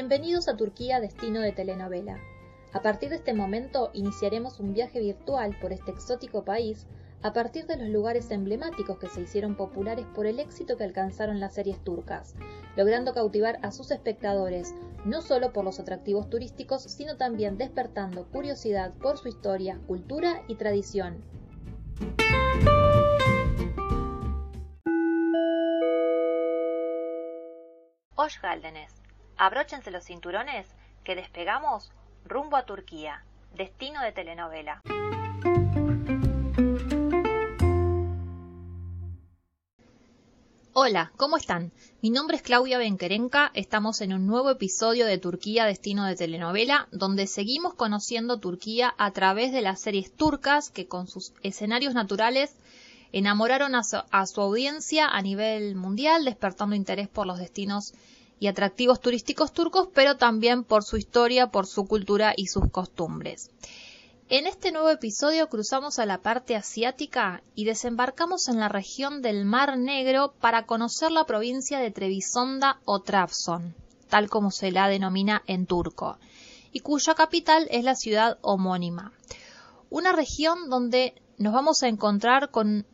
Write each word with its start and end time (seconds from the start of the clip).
Bienvenidos 0.00 0.46
a 0.46 0.56
Turquía, 0.56 1.00
destino 1.00 1.40
de 1.40 1.50
telenovela. 1.50 2.20
A 2.72 2.82
partir 2.82 3.08
de 3.08 3.16
este 3.16 3.34
momento 3.34 3.90
iniciaremos 3.94 4.60
un 4.60 4.72
viaje 4.72 5.00
virtual 5.00 5.58
por 5.60 5.72
este 5.72 5.90
exótico 5.90 6.44
país 6.44 6.86
a 7.20 7.32
partir 7.32 7.66
de 7.66 7.76
los 7.76 7.88
lugares 7.88 8.30
emblemáticos 8.30 8.96
que 9.00 9.08
se 9.08 9.22
hicieron 9.22 9.56
populares 9.56 10.06
por 10.14 10.26
el 10.26 10.38
éxito 10.38 10.76
que 10.76 10.84
alcanzaron 10.84 11.40
las 11.40 11.54
series 11.54 11.82
turcas, 11.82 12.36
logrando 12.76 13.12
cautivar 13.12 13.58
a 13.62 13.72
sus 13.72 13.90
espectadores 13.90 14.72
no 15.04 15.20
solo 15.20 15.52
por 15.52 15.64
los 15.64 15.80
atractivos 15.80 16.30
turísticos, 16.30 16.84
sino 16.84 17.16
también 17.16 17.58
despertando 17.58 18.24
curiosidad 18.28 18.94
por 19.02 19.18
su 19.18 19.26
historia, 19.26 19.80
cultura 19.88 20.44
y 20.46 20.54
tradición. 20.54 21.24
Osh 28.14 28.40
Gáldenes 28.40 28.97
Abróchense 29.40 29.92
los 29.92 30.04
cinturones 30.04 30.66
que 31.04 31.14
despegamos 31.14 31.92
rumbo 32.24 32.56
a 32.56 32.66
Turquía, 32.66 33.22
destino 33.54 34.02
de 34.02 34.10
telenovela. 34.10 34.82
Hola, 40.72 41.12
¿cómo 41.16 41.36
están? 41.36 41.70
Mi 42.02 42.10
nombre 42.10 42.36
es 42.36 42.42
Claudia 42.42 42.78
Benquerenca, 42.78 43.52
estamos 43.54 44.00
en 44.00 44.12
un 44.12 44.26
nuevo 44.26 44.50
episodio 44.50 45.06
de 45.06 45.18
Turquía 45.18 45.66
Destino 45.66 46.04
de 46.04 46.16
Telenovela, 46.16 46.88
donde 46.90 47.28
seguimos 47.28 47.74
conociendo 47.74 48.40
Turquía 48.40 48.92
a 48.98 49.12
través 49.12 49.52
de 49.52 49.62
las 49.62 49.80
series 49.80 50.12
turcas 50.12 50.68
que 50.68 50.88
con 50.88 51.06
sus 51.06 51.32
escenarios 51.44 51.94
naturales 51.94 52.56
enamoraron 53.12 53.76
a 53.76 53.84
su, 53.84 53.98
a 54.10 54.26
su 54.26 54.40
audiencia 54.40 55.06
a 55.06 55.22
nivel 55.22 55.76
mundial, 55.76 56.24
despertando 56.24 56.74
interés 56.74 57.08
por 57.08 57.26
los 57.26 57.38
destinos 57.38 57.94
y 58.40 58.46
atractivos 58.46 59.00
turísticos 59.00 59.52
turcos, 59.52 59.88
pero 59.92 60.16
también 60.16 60.64
por 60.64 60.84
su 60.84 60.96
historia, 60.96 61.50
por 61.50 61.66
su 61.66 61.86
cultura 61.86 62.32
y 62.36 62.46
sus 62.46 62.70
costumbres. 62.70 63.50
En 64.30 64.46
este 64.46 64.72
nuevo 64.72 64.90
episodio 64.90 65.48
cruzamos 65.48 65.98
a 65.98 66.04
la 66.04 66.18
parte 66.18 66.54
asiática 66.54 67.42
y 67.54 67.64
desembarcamos 67.64 68.48
en 68.48 68.60
la 68.60 68.68
región 68.68 69.22
del 69.22 69.46
Mar 69.46 69.78
Negro 69.78 70.34
para 70.38 70.66
conocer 70.66 71.10
la 71.10 71.24
provincia 71.24 71.78
de 71.78 71.90
Trebisonda 71.90 72.78
o 72.84 73.00
Trabzon, 73.00 73.74
tal 74.10 74.28
como 74.28 74.50
se 74.50 74.70
la 74.70 74.88
denomina 74.88 75.42
en 75.46 75.64
turco, 75.64 76.18
y 76.72 76.80
cuya 76.80 77.14
capital 77.14 77.68
es 77.70 77.84
la 77.84 77.94
ciudad 77.94 78.38
homónima. 78.42 79.12
Una 79.88 80.12
región 80.12 80.68
donde 80.68 81.14
nos 81.38 81.54
vamos 81.54 81.82
a 81.82 81.88
encontrar 81.88 82.50
con 82.50 82.84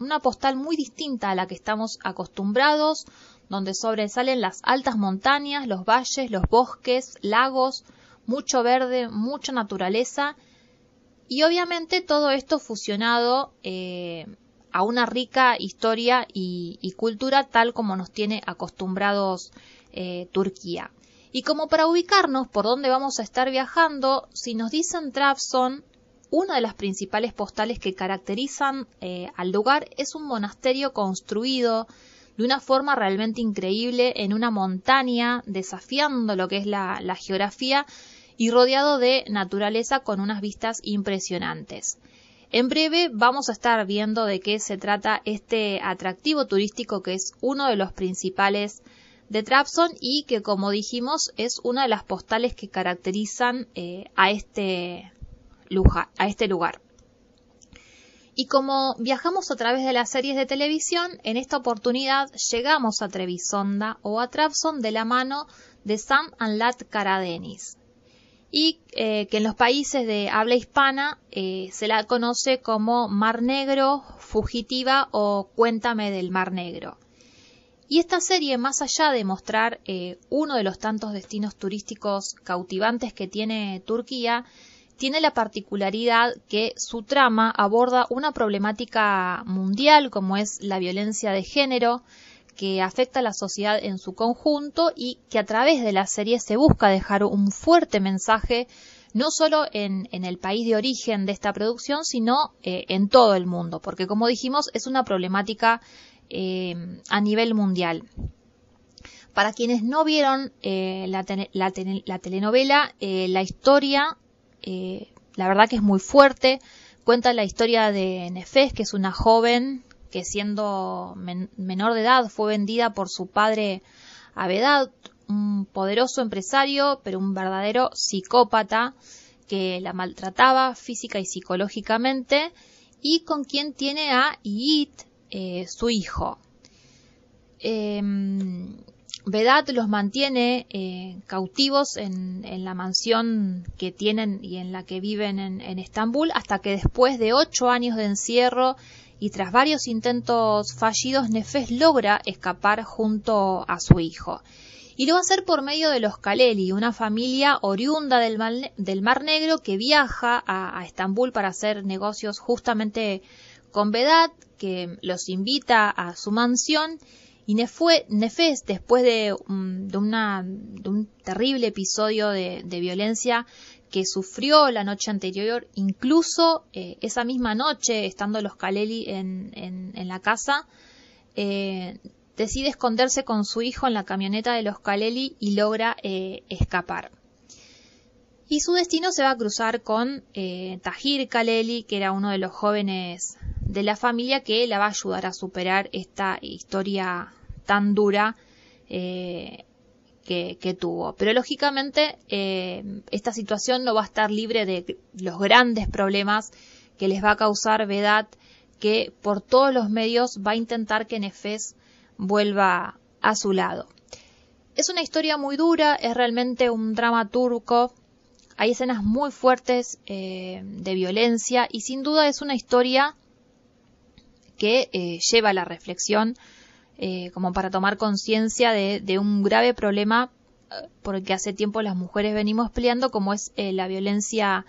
una 0.00 0.18
postal 0.18 0.56
muy 0.56 0.74
distinta 0.74 1.30
a 1.30 1.34
la 1.36 1.46
que 1.46 1.54
estamos 1.54 2.00
acostumbrados, 2.02 3.06
donde 3.50 3.74
sobresalen 3.74 4.40
las 4.40 4.60
altas 4.62 4.96
montañas, 4.96 5.66
los 5.66 5.84
valles, 5.84 6.30
los 6.30 6.44
bosques, 6.48 7.18
lagos, 7.20 7.84
mucho 8.24 8.62
verde, 8.62 9.08
mucha 9.08 9.52
naturaleza 9.52 10.36
y 11.28 11.42
obviamente 11.42 12.00
todo 12.00 12.30
esto 12.30 12.58
fusionado 12.58 13.52
eh, 13.62 14.26
a 14.72 14.82
una 14.84 15.04
rica 15.04 15.56
historia 15.58 16.26
y, 16.32 16.94
cultura 16.96 17.44
tal 17.44 17.74
como 17.74 17.96
nos 17.96 18.10
tiene 18.10 18.40
acostumbrados 18.46 19.52
eh, 19.92 20.28
Turquía. 20.32 20.92
Y 21.32 21.42
como 21.42 21.68
para 21.68 21.86
ubicarnos 21.86 22.48
por 22.48 22.64
dónde 22.64 22.88
vamos 22.88 23.18
a 23.18 23.22
estar 23.22 23.50
viajando, 23.50 24.28
si 24.32 24.54
nos 24.54 24.70
dicen 24.70 25.12
Trabzon, 25.12 25.84
una 26.30 26.54
de 26.54 26.60
las 26.60 26.74
principales 26.74 27.32
postales 27.32 27.80
que 27.80 27.94
caracterizan 27.94 28.86
eh, 29.00 29.28
al 29.36 29.50
lugar 29.50 29.88
es 29.96 30.14
un 30.14 30.24
monasterio 30.26 30.92
construido 30.92 31.88
de 32.40 32.46
una 32.46 32.60
forma 32.60 32.94
realmente 32.94 33.42
increíble 33.42 34.14
en 34.16 34.32
una 34.32 34.50
montaña, 34.50 35.42
desafiando 35.44 36.36
lo 36.36 36.48
que 36.48 36.56
es 36.56 36.64
la, 36.64 37.14
geografía 37.14 37.84
y 38.38 38.50
rodeado 38.50 38.98
de 38.98 39.26
naturaleza 39.28 40.00
con 40.00 40.20
unas 40.20 40.40
vistas 40.40 40.80
impresionantes. 40.82 41.98
En 42.50 42.70
breve 42.70 43.10
vamos 43.12 43.50
a 43.50 43.52
estar 43.52 43.86
viendo 43.86 44.24
de 44.24 44.40
qué 44.40 44.58
se 44.58 44.78
trata 44.78 45.20
este 45.26 45.82
atractivo 45.84 46.46
turístico 46.46 47.02
que 47.02 47.12
es 47.12 47.34
uno 47.42 47.68
de 47.68 47.76
los 47.76 47.92
principales 47.92 48.82
de 49.28 49.42
Trabzon 49.42 49.90
y 50.00 50.22
que 50.22 50.40
como 50.40 50.70
dijimos 50.70 51.32
es 51.36 51.60
una 51.62 51.82
de 51.82 51.88
las 51.88 52.04
postales 52.04 52.54
que 52.54 52.70
caracterizan 52.70 53.68
eh, 53.74 54.04
este 54.30 55.12
a 56.16 56.26
este 56.26 56.48
lugar. 56.48 56.80
Y 58.40 58.46
como 58.46 58.94
viajamos 58.98 59.50
a 59.50 59.56
través 59.56 59.84
de 59.84 59.92
las 59.92 60.08
series 60.08 60.34
de 60.34 60.46
televisión, 60.46 61.20
en 61.24 61.36
esta 61.36 61.58
oportunidad 61.58 62.30
llegamos 62.50 63.02
a 63.02 63.08
Trevisonda 63.10 63.98
o 64.00 64.18
a 64.18 64.30
Trabzon 64.30 64.80
de 64.80 64.92
la 64.92 65.04
mano 65.04 65.46
de 65.84 65.98
Sam 65.98 66.30
Anlat 66.38 66.84
Karadenis. 66.88 67.76
Y 68.50 68.80
eh, 68.92 69.26
que 69.26 69.36
en 69.36 69.42
los 69.42 69.56
países 69.56 70.06
de 70.06 70.30
habla 70.30 70.54
hispana 70.54 71.18
eh, 71.30 71.68
se 71.70 71.86
la 71.86 72.04
conoce 72.04 72.62
como 72.62 73.08
Mar 73.08 73.42
Negro, 73.42 74.04
Fugitiva 74.18 75.10
o 75.10 75.50
Cuéntame 75.54 76.10
del 76.10 76.30
Mar 76.30 76.50
Negro. 76.50 76.96
Y 77.88 77.98
esta 77.98 78.22
serie, 78.22 78.56
más 78.56 78.80
allá 78.80 79.10
de 79.12 79.22
mostrar 79.22 79.80
eh, 79.84 80.18
uno 80.30 80.56
de 80.56 80.62
los 80.62 80.78
tantos 80.78 81.12
destinos 81.12 81.56
turísticos 81.56 82.36
cautivantes 82.42 83.12
que 83.12 83.28
tiene 83.28 83.82
Turquía, 83.84 84.46
tiene 85.00 85.22
la 85.22 85.32
particularidad 85.32 86.34
que 86.46 86.74
su 86.76 87.02
trama 87.02 87.50
aborda 87.56 88.04
una 88.10 88.32
problemática 88.32 89.42
mundial 89.46 90.10
como 90.10 90.36
es 90.36 90.62
la 90.62 90.78
violencia 90.78 91.32
de 91.32 91.42
género, 91.42 92.02
que 92.54 92.82
afecta 92.82 93.20
a 93.20 93.22
la 93.22 93.32
sociedad 93.32 93.78
en 93.82 93.96
su 93.96 94.12
conjunto 94.12 94.92
y 94.94 95.18
que 95.30 95.38
a 95.38 95.46
través 95.46 95.82
de 95.82 95.92
la 95.92 96.06
serie 96.06 96.38
se 96.38 96.58
busca 96.58 96.88
dejar 96.88 97.24
un 97.24 97.50
fuerte 97.50 97.98
mensaje 97.98 98.68
no 99.14 99.30
solo 99.30 99.64
en, 99.72 100.06
el 100.12 100.36
país 100.36 100.66
de 100.66 100.76
origen 100.76 101.24
de 101.24 101.32
esta 101.32 101.54
producción, 101.54 102.04
sino 102.04 102.52
eh, 102.62 102.84
en 102.88 103.08
todo 103.08 103.34
el 103.34 103.46
mundo, 103.46 103.80
porque 103.80 104.06
como 104.06 104.26
dijimos 104.26 104.68
es 104.74 104.86
una 104.86 105.04
problemática 105.04 105.80
eh, 106.28 106.74
a 107.08 107.22
nivel 107.22 107.54
mundial. 107.54 108.02
Para 109.32 109.54
quienes 109.54 109.82
no 109.82 110.04
vieron 110.04 110.52
eh, 110.60 111.06
la, 111.08 111.24
la, 111.54 112.18
telenovela, 112.18 112.94
la 113.00 113.42
historia 113.42 114.18
eh, 114.62 115.08
la 115.36 115.48
verdad 115.48 115.68
que 115.68 115.76
es 115.76 115.82
muy 115.82 116.00
fuerte. 116.00 116.60
Cuenta 117.04 117.32
la 117.32 117.44
historia 117.44 117.92
de 117.92 118.30
Nefes, 118.30 118.72
que 118.72 118.82
es 118.82 118.94
una 118.94 119.12
joven 119.12 119.84
que 120.10 120.24
siendo 120.24 121.14
menor 121.56 121.94
de 121.94 122.00
edad 122.00 122.28
fue 122.28 122.48
vendida 122.50 122.92
por 122.92 123.08
su 123.08 123.26
padre 123.26 123.82
a 124.34 124.88
un 125.28 125.66
poderoso 125.66 126.22
empresario, 126.22 127.00
pero 127.04 127.18
un 127.18 127.34
verdadero 127.34 127.90
psicópata 127.94 128.94
que 129.48 129.80
la 129.80 129.92
maltrataba 129.92 130.74
física 130.74 131.18
y 131.18 131.26
psicológicamente 131.26 132.52
y 133.00 133.20
con 133.24 133.44
quien 133.44 133.72
tiene 133.72 134.10
a 134.12 134.38
Yit, 134.42 135.02
eh, 135.30 135.66
su 135.68 135.90
hijo. 135.90 136.38
Em, 137.58 138.76
Vedat 139.26 139.68
los 139.70 139.88
mantiene 139.88 140.66
eh, 140.70 141.20
cautivos 141.26 141.96
en, 141.96 142.42
la 142.64 142.74
mansión 142.74 143.64
que 143.76 143.92
tienen 143.92 144.40
y 144.42 144.56
en 144.56 144.72
la 144.72 144.84
que 144.84 145.00
viven 145.00 145.38
en, 145.38 145.78
Estambul 145.78 146.30
hasta 146.34 146.60
que 146.60 146.70
después 146.70 147.18
de 147.18 147.32
ocho 147.32 147.68
años 147.68 147.96
de 147.96 148.04
encierro 148.04 148.76
y 149.18 149.30
tras 149.30 149.52
varios 149.52 149.86
intentos 149.86 150.74
fallidos, 150.74 151.28
Nefes 151.28 151.70
logra 151.70 152.22
escapar 152.24 152.82
junto 152.84 153.66
a 153.68 153.78
su 153.78 154.00
hijo. 154.00 154.40
Y 154.96 155.06
lo 155.06 155.14
va 155.14 155.18
a 155.18 155.20
hacer 155.20 155.44
por 155.44 155.62
medio 155.62 155.90
de 155.90 156.00
los 156.00 156.18
Kaleli, 156.18 156.72
una 156.72 156.92
familia 156.92 157.58
oriunda 157.60 158.18
del, 158.18 158.38
Mar, 158.38 159.22
Negro 159.24 159.58
que 159.58 159.76
viaja 159.76 160.42
a, 160.46 160.84
Estambul 160.86 161.32
para 161.32 161.48
hacer 161.48 161.84
negocios 161.84 162.38
justamente 162.38 163.22
con 163.70 163.90
Vedat, 163.90 164.32
que 164.58 164.98
los 165.02 165.28
invita 165.28 165.90
a 165.90 166.16
su 166.16 166.32
mansión 166.32 166.98
y 167.50 167.54
Nefes, 167.54 168.64
después 168.64 169.02
de, 169.02 169.34
de, 169.34 169.98
un 169.98 171.08
terrible 171.24 171.66
episodio 171.66 172.28
de, 172.28 172.62
violencia 172.80 173.44
que 173.90 174.06
sufrió 174.06 174.70
la 174.70 174.84
noche 174.84 175.10
anterior, 175.10 175.66
incluso 175.74 176.62
eh, 176.72 176.96
esa 177.00 177.24
misma 177.24 177.56
noche, 177.56 178.06
estando 178.06 178.40
los 178.40 178.54
Kaleli 178.54 179.06
en, 179.08 179.92
la 179.96 180.20
casa, 180.20 180.68
eh, 181.34 181.98
decide 182.36 182.68
esconderse 182.68 183.24
con 183.24 183.44
su 183.44 183.62
hijo 183.62 183.88
en 183.88 183.94
la 183.94 184.04
camioneta 184.04 184.54
de 184.54 184.62
los 184.62 184.78
Kaleli 184.78 185.34
y 185.40 185.56
logra 185.56 185.96
eh, 186.04 186.44
escapar. 186.50 187.10
Y 188.48 188.60
su 188.60 188.74
destino 188.74 189.10
se 189.10 189.24
va 189.24 189.30
a 189.30 189.36
cruzar 189.36 189.82
con 189.82 190.22
Tahir 190.82 191.28
Kaleli, 191.28 191.82
que 191.82 191.96
era 191.96 192.12
uno 192.12 192.30
de 192.30 192.38
los 192.38 192.52
jóvenes 192.52 193.38
de 193.60 193.82
la 193.82 193.96
familia 193.96 194.44
que 194.44 194.68
la 194.68 194.78
va 194.78 194.86
a 194.86 194.90
ayudar 194.90 195.26
a 195.26 195.32
superar 195.32 195.90
esta 195.92 196.38
historia 196.42 197.34
tan 197.64 197.94
dura 197.94 198.36
eh, 198.92 199.64
que, 200.24 200.76
tuvo. 200.78 201.14
Pero 201.14 201.32
lógicamente 201.32 202.16
eh, 202.28 203.02
esta 203.10 203.32
situación 203.32 203.82
no 203.82 203.94
va 203.94 204.02
a 204.02 204.04
estar 204.04 204.30
libre 204.30 204.64
de 204.64 204.96
los 205.14 205.40
grandes 205.40 205.88
problemas 205.88 206.52
que 206.98 207.08
les 207.08 207.22
va 207.22 207.32
a 207.32 207.36
causar 207.36 207.84
Vedat, 207.86 208.28
que 208.78 209.12
por 209.22 209.40
todos 209.40 209.74
los 209.74 209.90
medios 209.90 210.38
va 210.46 210.52
a 210.52 210.56
intentar 210.56 211.08
que 211.08 211.18
Nefes 211.18 211.74
vuelva 212.16 212.98
a 213.20 213.34
su 213.34 213.52
lado. 213.52 213.88
Es 214.76 214.88
una 214.88 215.02
historia 215.02 215.36
muy 215.36 215.56
dura, 215.56 215.96
es 215.96 216.14
realmente 216.14 216.70
un 216.70 216.94
drama 216.94 217.28
turco. 217.28 217.92
Hay 218.56 218.70
escenas 218.70 219.02
muy 219.02 219.32
fuertes 219.32 219.98
eh, 220.06 220.62
de 220.64 220.94
violencia 220.94 221.66
y 221.68 221.80
sin 221.80 222.04
duda 222.04 222.28
es 222.28 222.40
una 222.40 222.54
historia 222.54 223.16
que 224.58 225.18
lleva 225.32 225.50
a 225.50 225.54
la 225.54 225.64
reflexión 225.64 226.36
eh, 227.00 227.30
como 227.32 227.52
para 227.52 227.70
tomar 227.70 227.96
conciencia 227.96 228.72
de, 228.72 229.18
un 229.18 229.42
grave 229.42 229.74
problema 229.74 230.30
por 231.02 231.16
el 231.16 231.24
que 231.24 231.32
hace 231.32 231.52
tiempo 231.52 231.82
las 231.82 231.96
mujeres 231.96 232.32
venimos 232.32 232.70
peleando 232.70 233.10
como 233.10 233.32
es 233.34 233.50
la 233.56 233.88
violencia 233.88 234.64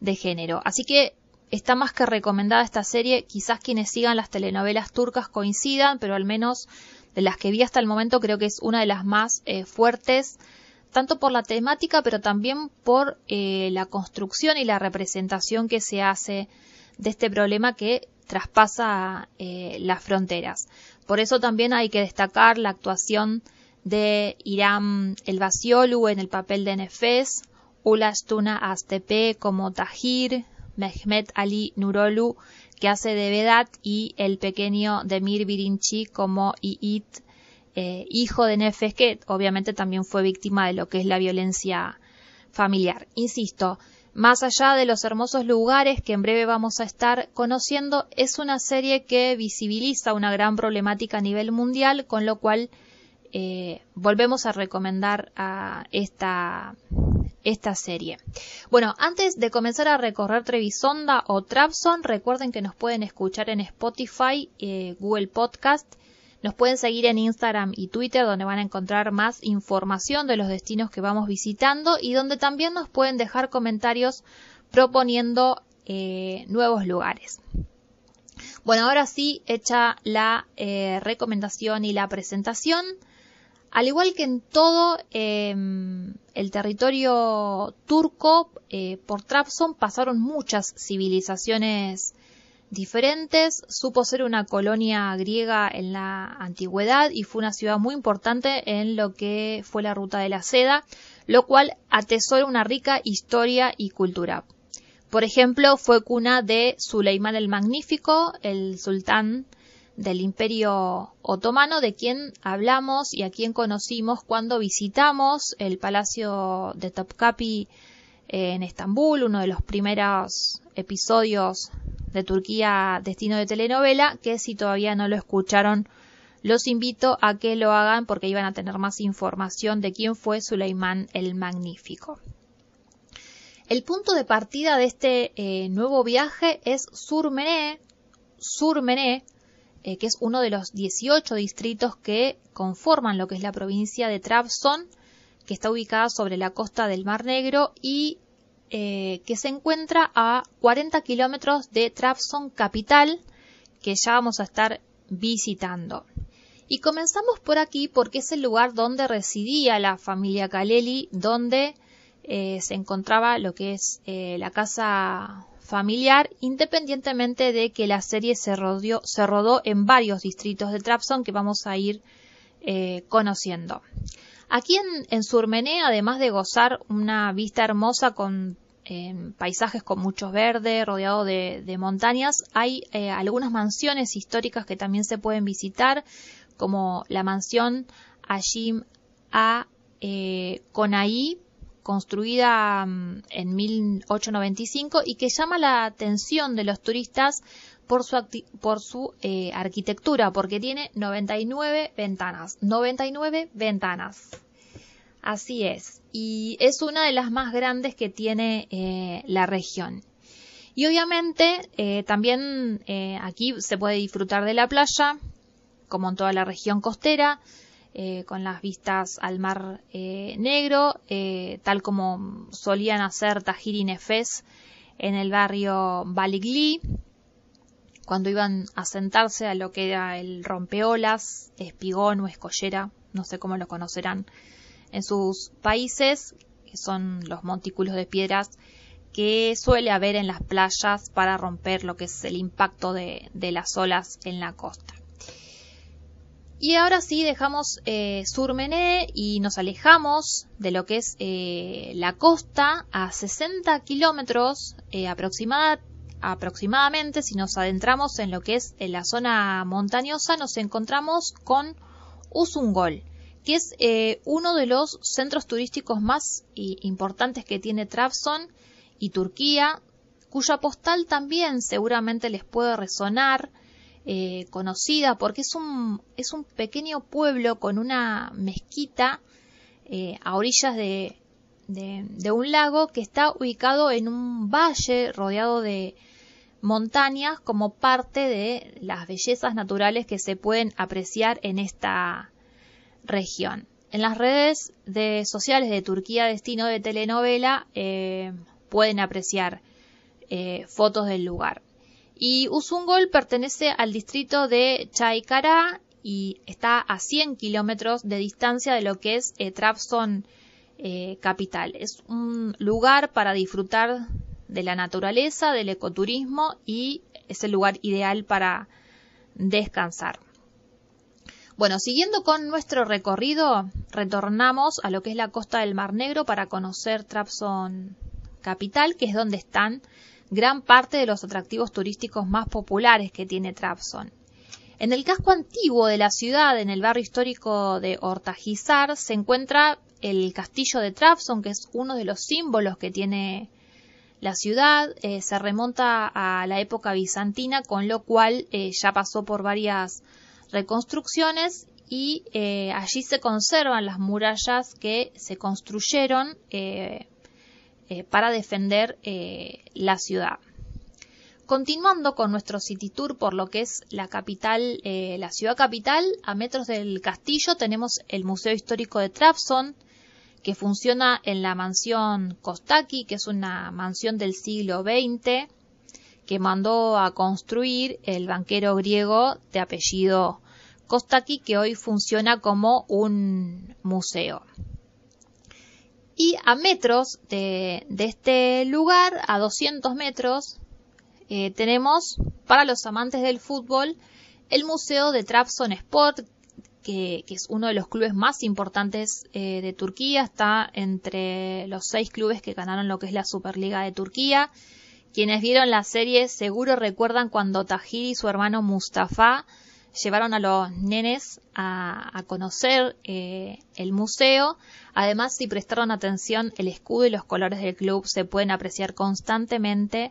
de 0.00 0.16
género. 0.16 0.60
Así 0.64 0.84
que 0.84 1.14
está 1.50 1.74
más 1.74 1.92
que 1.92 2.06
recomendada 2.06 2.62
esta 2.62 2.82
serie. 2.82 3.24
Quizás 3.24 3.60
quienes 3.60 3.90
sigan 3.90 4.16
las 4.16 4.30
telenovelas 4.30 4.92
turcas 4.92 5.28
coincidan, 5.28 5.98
pero 5.98 6.14
al 6.14 6.24
menos 6.24 6.68
de 7.14 7.22
las 7.22 7.36
que 7.36 7.50
vi 7.50 7.62
hasta 7.62 7.80
el 7.80 7.86
momento 7.86 8.20
creo 8.20 8.38
que 8.38 8.46
es 8.46 8.58
una 8.60 8.80
de 8.80 8.86
las 8.86 9.04
más 9.04 9.42
eh, 9.46 9.64
fuertes, 9.64 10.38
tanto 10.92 11.18
por 11.18 11.32
la 11.32 11.42
temática, 11.42 12.02
pero 12.02 12.20
también 12.20 12.70
por 12.82 13.18
eh, 13.28 13.68
la 13.72 13.86
construcción 13.86 14.56
y 14.56 14.64
la 14.64 14.78
representación 14.78 15.68
que 15.68 15.80
se 15.80 16.02
hace 16.02 16.48
de 16.98 17.10
este 17.10 17.30
problema 17.30 17.74
que 17.74 18.08
traspasa 18.26 19.28
eh, 19.38 19.76
las 19.80 20.02
fronteras. 20.02 20.68
Por 21.06 21.20
eso 21.20 21.40
también 21.40 21.72
hay 21.72 21.88
que 21.88 22.00
destacar 22.00 22.58
la 22.58 22.70
actuación 22.70 23.42
de 23.84 24.36
Irán 24.44 25.16
El 25.26 25.38
Basiolu 25.38 26.08
en 26.08 26.18
el 26.18 26.28
papel 26.28 26.64
de 26.64 26.76
Nefes, 26.76 27.42
Tuna 28.26 28.56
Astepe 28.56 29.36
como 29.38 29.72
Tahir, 29.72 30.44
Mehmet 30.76 31.30
Ali 31.34 31.72
Nurolu, 31.76 32.36
que 32.80 32.88
hace 32.88 33.14
de 33.14 33.30
Vedat, 33.30 33.68
y 33.82 34.14
el 34.16 34.38
pequeño 34.38 35.02
Demir 35.04 35.44
Birinchi 35.44 36.06
como 36.06 36.54
Iit, 36.62 37.04
eh, 37.74 38.06
hijo 38.08 38.44
de 38.44 38.56
Nefes, 38.56 38.94
que 38.94 39.20
obviamente 39.26 39.74
también 39.74 40.04
fue 40.04 40.22
víctima 40.22 40.66
de 40.66 40.72
lo 40.72 40.88
que 40.88 41.00
es 41.00 41.06
la 41.06 41.18
violencia 41.18 42.00
familiar. 42.50 43.06
Insisto, 43.14 43.78
más 44.14 44.42
allá 44.44 44.74
de 44.74 44.86
los 44.86 45.04
hermosos 45.04 45.44
lugares 45.44 46.00
que 46.00 46.12
en 46.12 46.22
breve 46.22 46.46
vamos 46.46 46.80
a 46.80 46.84
estar 46.84 47.28
conociendo, 47.34 48.06
es 48.16 48.38
una 48.38 48.58
serie 48.58 49.04
que 49.04 49.36
visibiliza 49.36 50.14
una 50.14 50.32
gran 50.32 50.56
problemática 50.56 51.18
a 51.18 51.20
nivel 51.20 51.50
mundial, 51.50 52.06
con 52.06 52.24
lo 52.24 52.36
cual 52.36 52.70
eh, 53.32 53.82
volvemos 53.96 54.46
a 54.46 54.52
recomendar 54.52 55.32
a 55.34 55.84
esta 55.90 56.76
serie. 57.74 58.18
Bueno, 58.70 58.94
antes 58.98 59.34
de 59.36 59.50
comenzar 59.50 59.88
a 59.88 59.98
recorrer 59.98 60.44
Trevisonda 60.44 61.24
o 61.26 61.42
Trabzon, 61.42 62.04
recuerden 62.04 62.52
que 62.52 62.62
nos 62.62 62.76
pueden 62.76 63.02
escuchar 63.02 63.50
en 63.50 63.60
Spotify, 63.60 64.48
eh, 64.60 64.94
Google 65.00 65.26
Podcast, 65.26 65.92
nos 66.44 66.52
pueden 66.52 66.76
seguir 66.76 67.06
en 67.06 67.16
Instagram 67.16 67.72
y 67.74 67.88
Twitter 67.88 68.26
donde 68.26 68.44
van 68.44 68.58
a 68.58 68.62
encontrar 68.62 69.12
más 69.12 69.42
información 69.42 70.26
de 70.26 70.36
los 70.36 70.46
destinos 70.46 70.90
que 70.90 71.00
vamos 71.00 71.26
visitando 71.26 71.96
y 71.98 72.12
donde 72.12 72.36
también 72.36 72.74
nos 72.74 72.86
pueden 72.86 73.16
dejar 73.16 73.48
comentarios 73.48 74.24
proponiendo 74.70 75.62
eh, 75.86 76.44
nuevos 76.48 76.86
lugares. 76.86 77.40
Bueno, 78.62 78.84
ahora 78.84 79.06
sí, 79.06 79.40
hecha 79.46 79.96
la 80.04 80.46
eh, 80.58 81.00
recomendación 81.02 81.86
y 81.86 81.94
la 81.94 82.08
presentación, 82.08 82.84
al 83.70 83.86
igual 83.88 84.12
que 84.12 84.24
en 84.24 84.42
todo 84.42 84.98
em, 85.12 86.12
el 86.34 86.50
territorio 86.50 87.74
turco, 87.86 88.50
eh, 88.68 88.98
por 89.06 89.22
Trabzon 89.22 89.72
pasaron 89.72 90.20
muchas 90.20 90.74
civilizaciones 90.76 92.12
diferentes. 92.74 93.62
Supo 93.68 94.04
ser 94.04 94.22
una 94.22 94.44
colonia 94.44 95.16
griega 95.16 95.70
en 95.72 95.92
la 95.92 96.26
antigüedad 96.26 97.10
y 97.10 97.22
fue 97.22 97.40
una 97.40 97.52
ciudad 97.52 97.78
muy 97.78 97.94
importante 97.94 98.80
en 98.80 98.96
lo 98.96 99.14
que 99.14 99.62
fue 99.64 99.82
la 99.82 99.94
ruta 99.94 100.18
de 100.18 100.28
la 100.28 100.42
seda, 100.42 100.84
lo 101.26 101.46
cual 101.46 101.76
atesora 101.88 102.44
una 102.44 102.64
rica 102.64 103.00
historia 103.02 103.72
y 103.76 103.90
cultura. 103.90 104.44
Por 105.08 105.24
ejemplo, 105.24 105.76
fue 105.76 106.02
cuna 106.02 106.42
de 106.42 106.74
Suleimán 106.78 107.36
el 107.36 107.48
Magnífico, 107.48 108.32
el 108.42 108.78
sultán 108.78 109.46
del 109.96 110.20
Imperio 110.20 111.14
Otomano, 111.22 111.80
de 111.80 111.94
quien 111.94 112.32
hablamos 112.42 113.14
y 113.14 113.22
a 113.22 113.30
quien 113.30 113.52
conocimos 113.52 114.24
cuando 114.24 114.58
visitamos 114.58 115.54
el 115.58 115.78
Palacio 115.78 116.72
de 116.74 116.90
Topkapi 116.90 117.68
en 118.26 118.62
Estambul, 118.62 119.22
uno 119.22 119.40
de 119.40 119.46
los 119.46 119.62
primeros 119.62 120.60
episodios 120.74 121.70
de 122.14 122.24
Turquía 122.24 123.00
Destino 123.04 123.36
de 123.36 123.44
Telenovela, 123.44 124.16
que 124.22 124.38
si 124.38 124.54
todavía 124.54 124.94
no 124.94 125.08
lo 125.08 125.16
escucharon, 125.16 125.88
los 126.42 126.66
invito 126.66 127.18
a 127.20 127.38
que 127.38 127.56
lo 127.56 127.72
hagan 127.72 128.06
porque 128.06 128.28
iban 128.28 128.44
a 128.44 128.52
tener 128.52 128.78
más 128.78 129.00
información 129.00 129.80
de 129.80 129.92
quién 129.92 130.14
fue 130.14 130.40
Suleimán 130.40 131.08
el 131.12 131.34
Magnífico. 131.34 132.20
El 133.68 133.82
punto 133.82 134.14
de 134.14 134.24
partida 134.24 134.76
de 134.76 134.84
este 134.84 135.32
eh, 135.36 135.68
nuevo 135.70 136.04
viaje 136.04 136.60
es 136.64 136.86
Surmené, 136.92 137.80
Surmené, 138.38 139.24
eh, 139.82 139.96
que 139.96 140.06
es 140.06 140.16
uno 140.20 140.40
de 140.40 140.50
los 140.50 140.72
18 140.72 141.34
distritos 141.34 141.96
que 141.96 142.38
conforman 142.52 143.18
lo 143.18 143.26
que 143.26 143.34
es 143.34 143.42
la 143.42 143.52
provincia 143.52 144.06
de 144.08 144.20
Trabzon, 144.20 144.86
que 145.46 145.54
está 145.54 145.70
ubicada 145.70 146.10
sobre 146.10 146.36
la 146.36 146.50
costa 146.50 146.86
del 146.88 147.04
Mar 147.04 147.24
Negro 147.24 147.72
y 147.80 148.18
eh, 148.76 149.20
que 149.24 149.36
se 149.36 149.46
encuentra 149.46 150.10
a 150.16 150.42
40 150.60 151.00
kilómetros 151.02 151.70
de 151.70 151.90
Trabzon 151.90 152.50
capital, 152.50 153.20
que 153.80 153.94
ya 153.94 154.14
vamos 154.14 154.40
a 154.40 154.42
estar 154.42 154.80
visitando. 155.08 156.04
Y 156.66 156.80
comenzamos 156.80 157.38
por 157.38 157.58
aquí 157.58 157.86
porque 157.86 158.18
es 158.18 158.32
el 158.32 158.42
lugar 158.42 158.74
donde 158.74 159.06
residía 159.06 159.78
la 159.78 159.96
familia 159.96 160.48
Kaleli, 160.48 161.08
donde 161.12 161.76
eh, 162.24 162.58
se 162.62 162.74
encontraba 162.74 163.38
lo 163.38 163.54
que 163.54 163.74
es 163.74 164.00
la 164.06 164.50
casa 164.50 165.46
familiar, 165.60 166.30
independientemente 166.40 167.52
de 167.52 167.70
que 167.70 167.86
la 167.86 168.02
serie 168.02 168.34
se, 168.36 168.54
rodó 168.54 169.60
en 169.64 169.86
varios 169.86 170.22
distritos 170.22 170.72
de 170.72 170.80
Trabzon 170.80 171.22
que 171.22 171.32
vamos 171.32 171.66
a 171.66 171.76
ir 171.76 172.02
eh, 172.60 173.04
conociendo. 173.08 173.82
Aquí 174.48 174.78
en, 175.08 175.22
Surmené, 175.22 175.82
además 175.82 176.18
de 176.18 176.30
gozar 176.30 176.80
una 176.88 177.32
vista 177.32 177.64
hermosa 177.64 178.12
con 178.12 178.56
em, 178.84 179.32
paisajes 179.32 179.82
con 179.82 180.00
muchos 180.00 180.32
verdes, 180.32 180.86
rodeado 180.86 181.24
de, 181.24 181.76
montañas, 181.78 182.44
hay 182.52 182.82
eh, 182.92 183.10
algunas 183.10 183.50
mansiones 183.50 184.16
históricas 184.16 184.66
que 184.66 184.76
también 184.76 185.04
se 185.04 185.18
pueden 185.18 185.44
visitar, 185.44 186.04
como 186.56 187.04
la 187.08 187.22
mansión 187.22 187.86
Ashim 188.26 188.84
A. 189.32 189.66
Eh, 190.00 190.62
construida 191.84 192.84
mm, 192.84 193.22
en 193.30 193.54
1895 193.54 195.02
y 195.04 195.14
que 195.14 195.28
llama 195.28 195.58
la 195.58 195.84
atención 195.84 196.56
de 196.56 196.64
los 196.64 196.80
turistas 196.80 197.42
por 197.86 198.02
su, 198.02 198.16
por 198.60 198.80
su 198.80 199.14
eh, 199.22 199.52
arquitectura, 199.52 200.32
porque 200.32 200.58
tiene 200.58 200.90
99 200.94 201.92
ventanas. 201.96 202.58
99 202.60 203.50
ventanas. 203.54 204.43
Así 205.24 205.64
es. 205.64 206.02
Y 206.12 206.56
es 206.60 206.82
una 206.82 207.04
de 207.04 207.12
las 207.12 207.30
más 207.30 207.52
grandes 207.52 207.94
que 207.94 208.08
tiene 208.08 208.68
eh, 208.70 209.22
la 209.26 209.46
región. 209.46 210.04
Y 210.74 210.86
obviamente 210.86 211.68
eh, 211.76 212.02
también 212.02 212.82
aquí 213.20 213.54
se 213.58 213.78
puede 213.78 213.96
disfrutar 213.96 214.44
de 214.44 214.54
la 214.54 214.68
playa, 214.68 215.18
como 215.88 216.08
en 216.08 216.16
toda 216.16 216.32
la 216.32 216.44
región 216.44 216.80
costera. 216.80 217.40
Eh, 217.96 218.24
con 218.24 218.42
las 218.42 218.60
vistas 218.60 219.20
al 219.22 219.38
mar 219.38 219.80
eh, 219.92 220.34
negro, 220.36 221.00
eh, 221.06 221.60
tal 221.62 221.80
como 221.80 222.48
solían 222.50 223.00
hacer 223.00 223.44
Tajir 223.44 223.76
y 223.76 223.84
Nefes 223.84 224.42
en 224.98 225.14
el 225.14 225.30
barrio 225.30 226.02
Baligli, 226.04 226.80
cuando 228.04 228.30
iban 228.30 228.64
a 228.74 228.84
sentarse 228.84 229.46
a 229.46 229.54
lo 229.54 229.70
que 229.70 229.90
era 229.90 230.18
el 230.18 230.42
rompeolas, 230.42 231.52
espigón 231.56 232.18
o 232.18 232.26
escollera, 232.26 232.90
no 233.12 233.22
sé 233.22 233.38
cómo 233.38 233.56
lo 233.58 233.68
conocerán 233.68 234.26
en 234.94 235.02
sus 235.02 235.50
países, 235.60 236.34
que 236.64 236.76
son 236.76 237.20
los 237.28 237.44
montículos 237.44 237.94
de 237.94 238.06
piedras 238.06 238.50
que 239.12 239.54
suele 239.56 239.90
haber 239.90 240.16
en 240.16 240.26
las 240.26 240.42
playas 240.42 241.10
para 241.10 241.36
romper 241.36 241.84
lo 241.84 241.96
que 241.96 242.04
es 242.04 242.24
el 242.24 242.36
impacto 242.36 242.92
de 242.92 243.52
las 243.52 243.76
olas 243.76 244.18
en 244.24 244.40
la 244.40 244.54
costa. 244.54 244.94
Y 246.66 246.76
ahora 246.76 247.02
sí 247.02 247.24
dejamos 247.24 247.80
eh, 247.84 248.24
Surmené 248.26 249.08
y 249.12 249.40
nos 249.40 249.58
alejamos 249.58 250.46
de 250.58 250.70
lo 250.70 250.86
que 250.86 250.96
es 250.96 251.14
eh, 251.18 251.92
la 251.94 252.14
costa 252.14 252.86
a 252.90 253.12
60 253.12 253.80
kilómetros 253.80 254.74
eh, 254.90 255.06
aproximadamente. 255.06 257.22
Si 257.22 257.34
nos 257.34 257.58
adentramos 257.58 258.18
en 258.18 258.30
lo 258.30 258.40
que 258.40 258.54
es 258.54 258.74
la 258.78 259.04
zona 259.04 259.62
montañosa, 259.66 260.38
nos 260.38 260.56
encontramos 260.56 261.34
con 261.44 261.76
Usungol, 262.30 263.02
que 263.44 263.56
es 263.56 263.74
uno 264.24 264.54
de 264.54 264.66
los 264.66 264.98
centros 265.02 265.46
turísticos 265.46 266.00
más 266.00 266.44
importantes 266.54 267.44
que 267.44 267.58
tiene 267.58 267.86
Trabzon 267.86 268.48
y 268.98 269.10
Turquía, 269.10 269.80
cuya 270.30 270.58
postal 270.58 271.06
también 271.06 271.62
seguramente 271.62 272.30
les 272.30 272.42
puede 272.42 272.76
resonar 272.76 273.50
eh, 274.06 274.46
conocida 274.50 275.16
porque 275.16 275.40
es 275.40 275.54
un, 275.54 276.02
es 276.16 276.32
un 276.32 276.44
pequeño 276.44 277.00
pueblo 277.00 277.58
con 277.58 277.78
una 277.78 278.32
mezquita 278.34 279.20
eh, 279.86 280.18
a 280.22 280.36
orillas 280.36 280.76
de, 280.76 281.16
de, 281.68 282.30
un 282.30 282.50
lago 282.50 282.88
que 282.88 283.00
está 283.00 283.30
ubicado 283.30 283.90
en 283.90 284.08
un 284.08 284.50
valle 284.50 285.10
rodeado 285.12 285.62
de 285.62 285.94
montañas 286.60 287.40
como 287.40 287.70
parte 287.70 288.20
de 288.20 288.76
las 288.82 289.06
bellezas 289.06 289.54
naturales 289.54 290.04
que 290.04 290.18
se 290.18 290.36
pueden 290.36 290.74
apreciar 290.76 291.40
en 291.42 291.58
esta 291.58 292.30
región. 293.04 293.66
En 293.90 294.02
las 294.02 294.18
redes 294.18 294.72
de 294.86 295.24
sociales 295.24 295.70
de 295.70 295.82
Turquía 295.82 296.24
Destino 296.24 296.66
de 296.66 296.80
Telenovela 296.80 297.66
eh, 297.74 298.32
pueden 298.68 298.98
apreciar 298.98 299.60
eh, 300.30 300.66
fotos 300.68 301.06
del 301.06 301.24
lugar. 301.24 301.62
Y 302.16 302.48
Usungol 302.48 303.08
pertenece 303.08 303.70
al 303.70 303.92
distrito 303.92 304.48
de 304.48 304.88
Chaikara 304.92 305.80
y 306.02 306.40
está 306.46 306.80
a 306.80 306.98
100 306.98 307.36
kilómetros 307.36 308.02
de 308.02 308.18
distancia 308.18 308.74
de 308.74 308.82
lo 308.82 309.00
que 309.00 309.16
es 309.16 309.34
eh, 309.38 309.50
Trabzon 309.50 310.26
eh, 310.78 311.18
capital. 311.20 311.72
Es 311.76 312.02
un 312.08 312.54
lugar 312.58 313.12
para 313.12 313.32
disfrutar 313.32 314.08
de 314.48 314.62
la 314.62 314.76
naturaleza, 314.76 315.52
del 315.52 315.70
ecoturismo 315.70 316.56
y 316.66 317.02
es 317.28 317.42
el 317.42 317.52
lugar 317.52 317.78
ideal 317.82 318.24
para 318.24 318.68
descansar. 319.34 320.20
Bueno, 321.56 321.78
siguiendo 321.78 322.24
con 322.24 322.48
nuestro 322.48 322.84
recorrido, 322.84 323.70
retornamos 323.92 324.80
a 324.82 324.90
lo 324.90 325.04
que 325.04 325.10
es 325.10 325.16
la 325.16 325.28
costa 325.28 325.60
del 325.60 325.76
Mar 325.76 325.92
Negro 325.92 326.24
para 326.24 326.46
conocer 326.46 327.04
Trabzon 327.04 327.96
capital, 328.40 328.96
que 328.96 329.04
es 329.04 329.14
donde 329.14 329.36
están 329.36 329.80
gran 330.30 330.62
parte 330.62 330.96
de 330.96 331.06
los 331.06 331.22
atractivos 331.22 331.70
turísticos 331.70 332.26
más 332.26 332.48
populares 332.48 333.12
que 333.12 333.24
tiene 333.24 333.52
Trabzon. 333.52 334.10
En 334.80 334.92
el 334.92 335.04
casco 335.04 335.30
antiguo 335.30 335.86
de 335.86 335.96
la 335.96 336.10
ciudad, 336.10 336.58
en 336.58 336.70
el 336.70 336.82
barrio 336.82 337.02
histórico 337.02 337.78
de 337.78 337.98
Ortajizar, 338.00 338.96
se 338.96 339.14
encuentra 339.14 339.78
el 340.00 340.32
castillo 340.32 340.80
de 340.80 340.90
Trabzon, 340.90 341.40
que 341.40 341.50
es 341.50 341.68
uno 341.72 341.94
de 341.94 342.04
los 342.04 342.20
símbolos 342.20 342.78
que 342.78 342.90
tiene 342.90 343.48
la 344.20 344.34
ciudad. 344.34 344.92
Eh, 345.02 345.22
se 345.22 345.38
remonta 345.38 346.10
a 346.12 346.48
la 346.48 346.58
época 346.58 346.92
bizantina, 346.94 347.62
con 347.62 347.86
lo 347.86 348.02
cual 348.02 348.48
eh, 348.50 348.72
ya 348.72 348.92
pasó 348.92 349.24
por 349.24 349.44
varias 349.44 350.02
reconstrucciones 350.50 351.66
y 351.88 352.24
eh, 352.32 352.72
allí 352.72 353.02
se 353.02 353.20
conservan 353.20 353.86
las 353.86 353.98
murallas 353.98 354.74
que 354.74 355.12
se 355.16 355.36
construyeron 355.36 356.36
para 358.10 358.30
defender 358.30 358.98
la 359.74 359.98
ciudad. 359.98 360.38
Continuando 361.46 362.14
con 362.14 362.30
nuestro 362.30 362.58
City 362.58 362.88
Tour 362.88 363.18
por 363.18 363.34
lo 363.34 363.48
que 363.48 363.60
es 363.60 363.82
la 363.90 364.08
capital, 364.08 364.80
eh, 364.82 365.16
la 365.18 365.30
ciudad 365.30 365.56
capital, 365.56 366.02
a 366.22 366.34
metros 366.34 366.66
del 366.66 367.02
castillo 367.02 367.54
tenemos 367.56 368.00
el 368.08 368.24
Museo 368.24 368.54
Histórico 368.54 368.98
de 368.98 369.10
Trabzon, 369.10 369.76
que 370.42 370.54
funciona 370.54 371.20
en 371.22 371.42
la 371.42 371.54
mansión 371.54 372.38
Kostaki, 372.40 373.04
que 373.04 373.16
es 373.16 373.26
una 373.26 373.70
mansión 373.72 374.16
del 374.16 374.32
siglo 374.32 374.82
XX, 374.82 375.50
que 376.26 376.38
mandó 376.38 376.98
a 376.98 377.12
construir 377.12 377.98
el 378.02 378.26
banquero 378.26 378.74
griego 378.76 379.36
de 379.52 379.60
apellido 379.60 380.40
Kostaki, 380.86 381.38
que 381.38 381.58
hoy 381.58 381.74
funciona 381.74 382.40
como 382.40 382.84
un 382.88 383.74
museo. 383.82 384.42
Y 386.16 386.36
a 386.44 386.54
metros 386.54 387.18
de, 387.28 387.86
este 387.98 388.64
lugar, 388.66 389.20
a 389.26 389.38
200 389.38 389.94
metros, 389.94 390.58
eh, 391.28 391.50
tenemos 391.50 392.16
para 392.46 392.64
los 392.64 392.86
amantes 392.86 393.22
del 393.22 393.40
fútbol 393.40 393.96
el 394.50 394.64
Museo 394.64 395.10
de 395.10 395.24
Trabzon 395.24 395.72
Sport, 395.72 396.20
que, 396.82 397.24
es 397.28 397.46
uno 397.48 397.66
de 397.66 397.74
los 397.74 397.88
clubes 397.88 398.14
más 398.14 398.42
importantes 398.42 399.24
eh, 399.32 399.60
de 399.62 399.72
Turquía, 399.72 400.22
está 400.22 400.70
entre 400.74 401.66
los 401.66 401.86
seis 401.86 402.10
clubes 402.10 402.42
que 402.42 402.52
ganaron 402.52 402.86
lo 402.86 402.98
que 402.98 403.06
es 403.06 403.12
la 403.12 403.24
Superliga 403.24 403.80
de 403.80 403.92
Turquía. 403.92 404.50
Quienes 405.14 405.42
vieron 405.42 405.70
la 405.70 405.84
serie 405.84 406.26
seguro 406.26 406.74
recuerdan 406.74 407.28
cuando 407.28 407.64
Tahir 407.64 408.06
y 408.06 408.14
su 408.16 408.28
hermano 408.28 408.62
Mustafa 408.62 409.46
llevaron 410.02 410.34
a 410.34 410.40
los 410.40 410.72
nenes 410.72 411.40
a, 411.54 412.24
conocer 412.26 412.96
eh, 413.04 413.60
el 413.76 413.92
museo. 413.92 414.58
Además, 414.92 415.36
si 415.36 415.46
prestaron 415.46 415.92
atención, 415.92 416.52
el 416.58 416.66
escudo 416.66 417.06
y 417.06 417.10
los 417.10 417.22
colores 417.22 417.60
del 417.60 417.76
club 417.76 418.04
se 418.08 418.24
pueden 418.24 418.50
apreciar 418.50 418.94
constantemente 418.94 420.10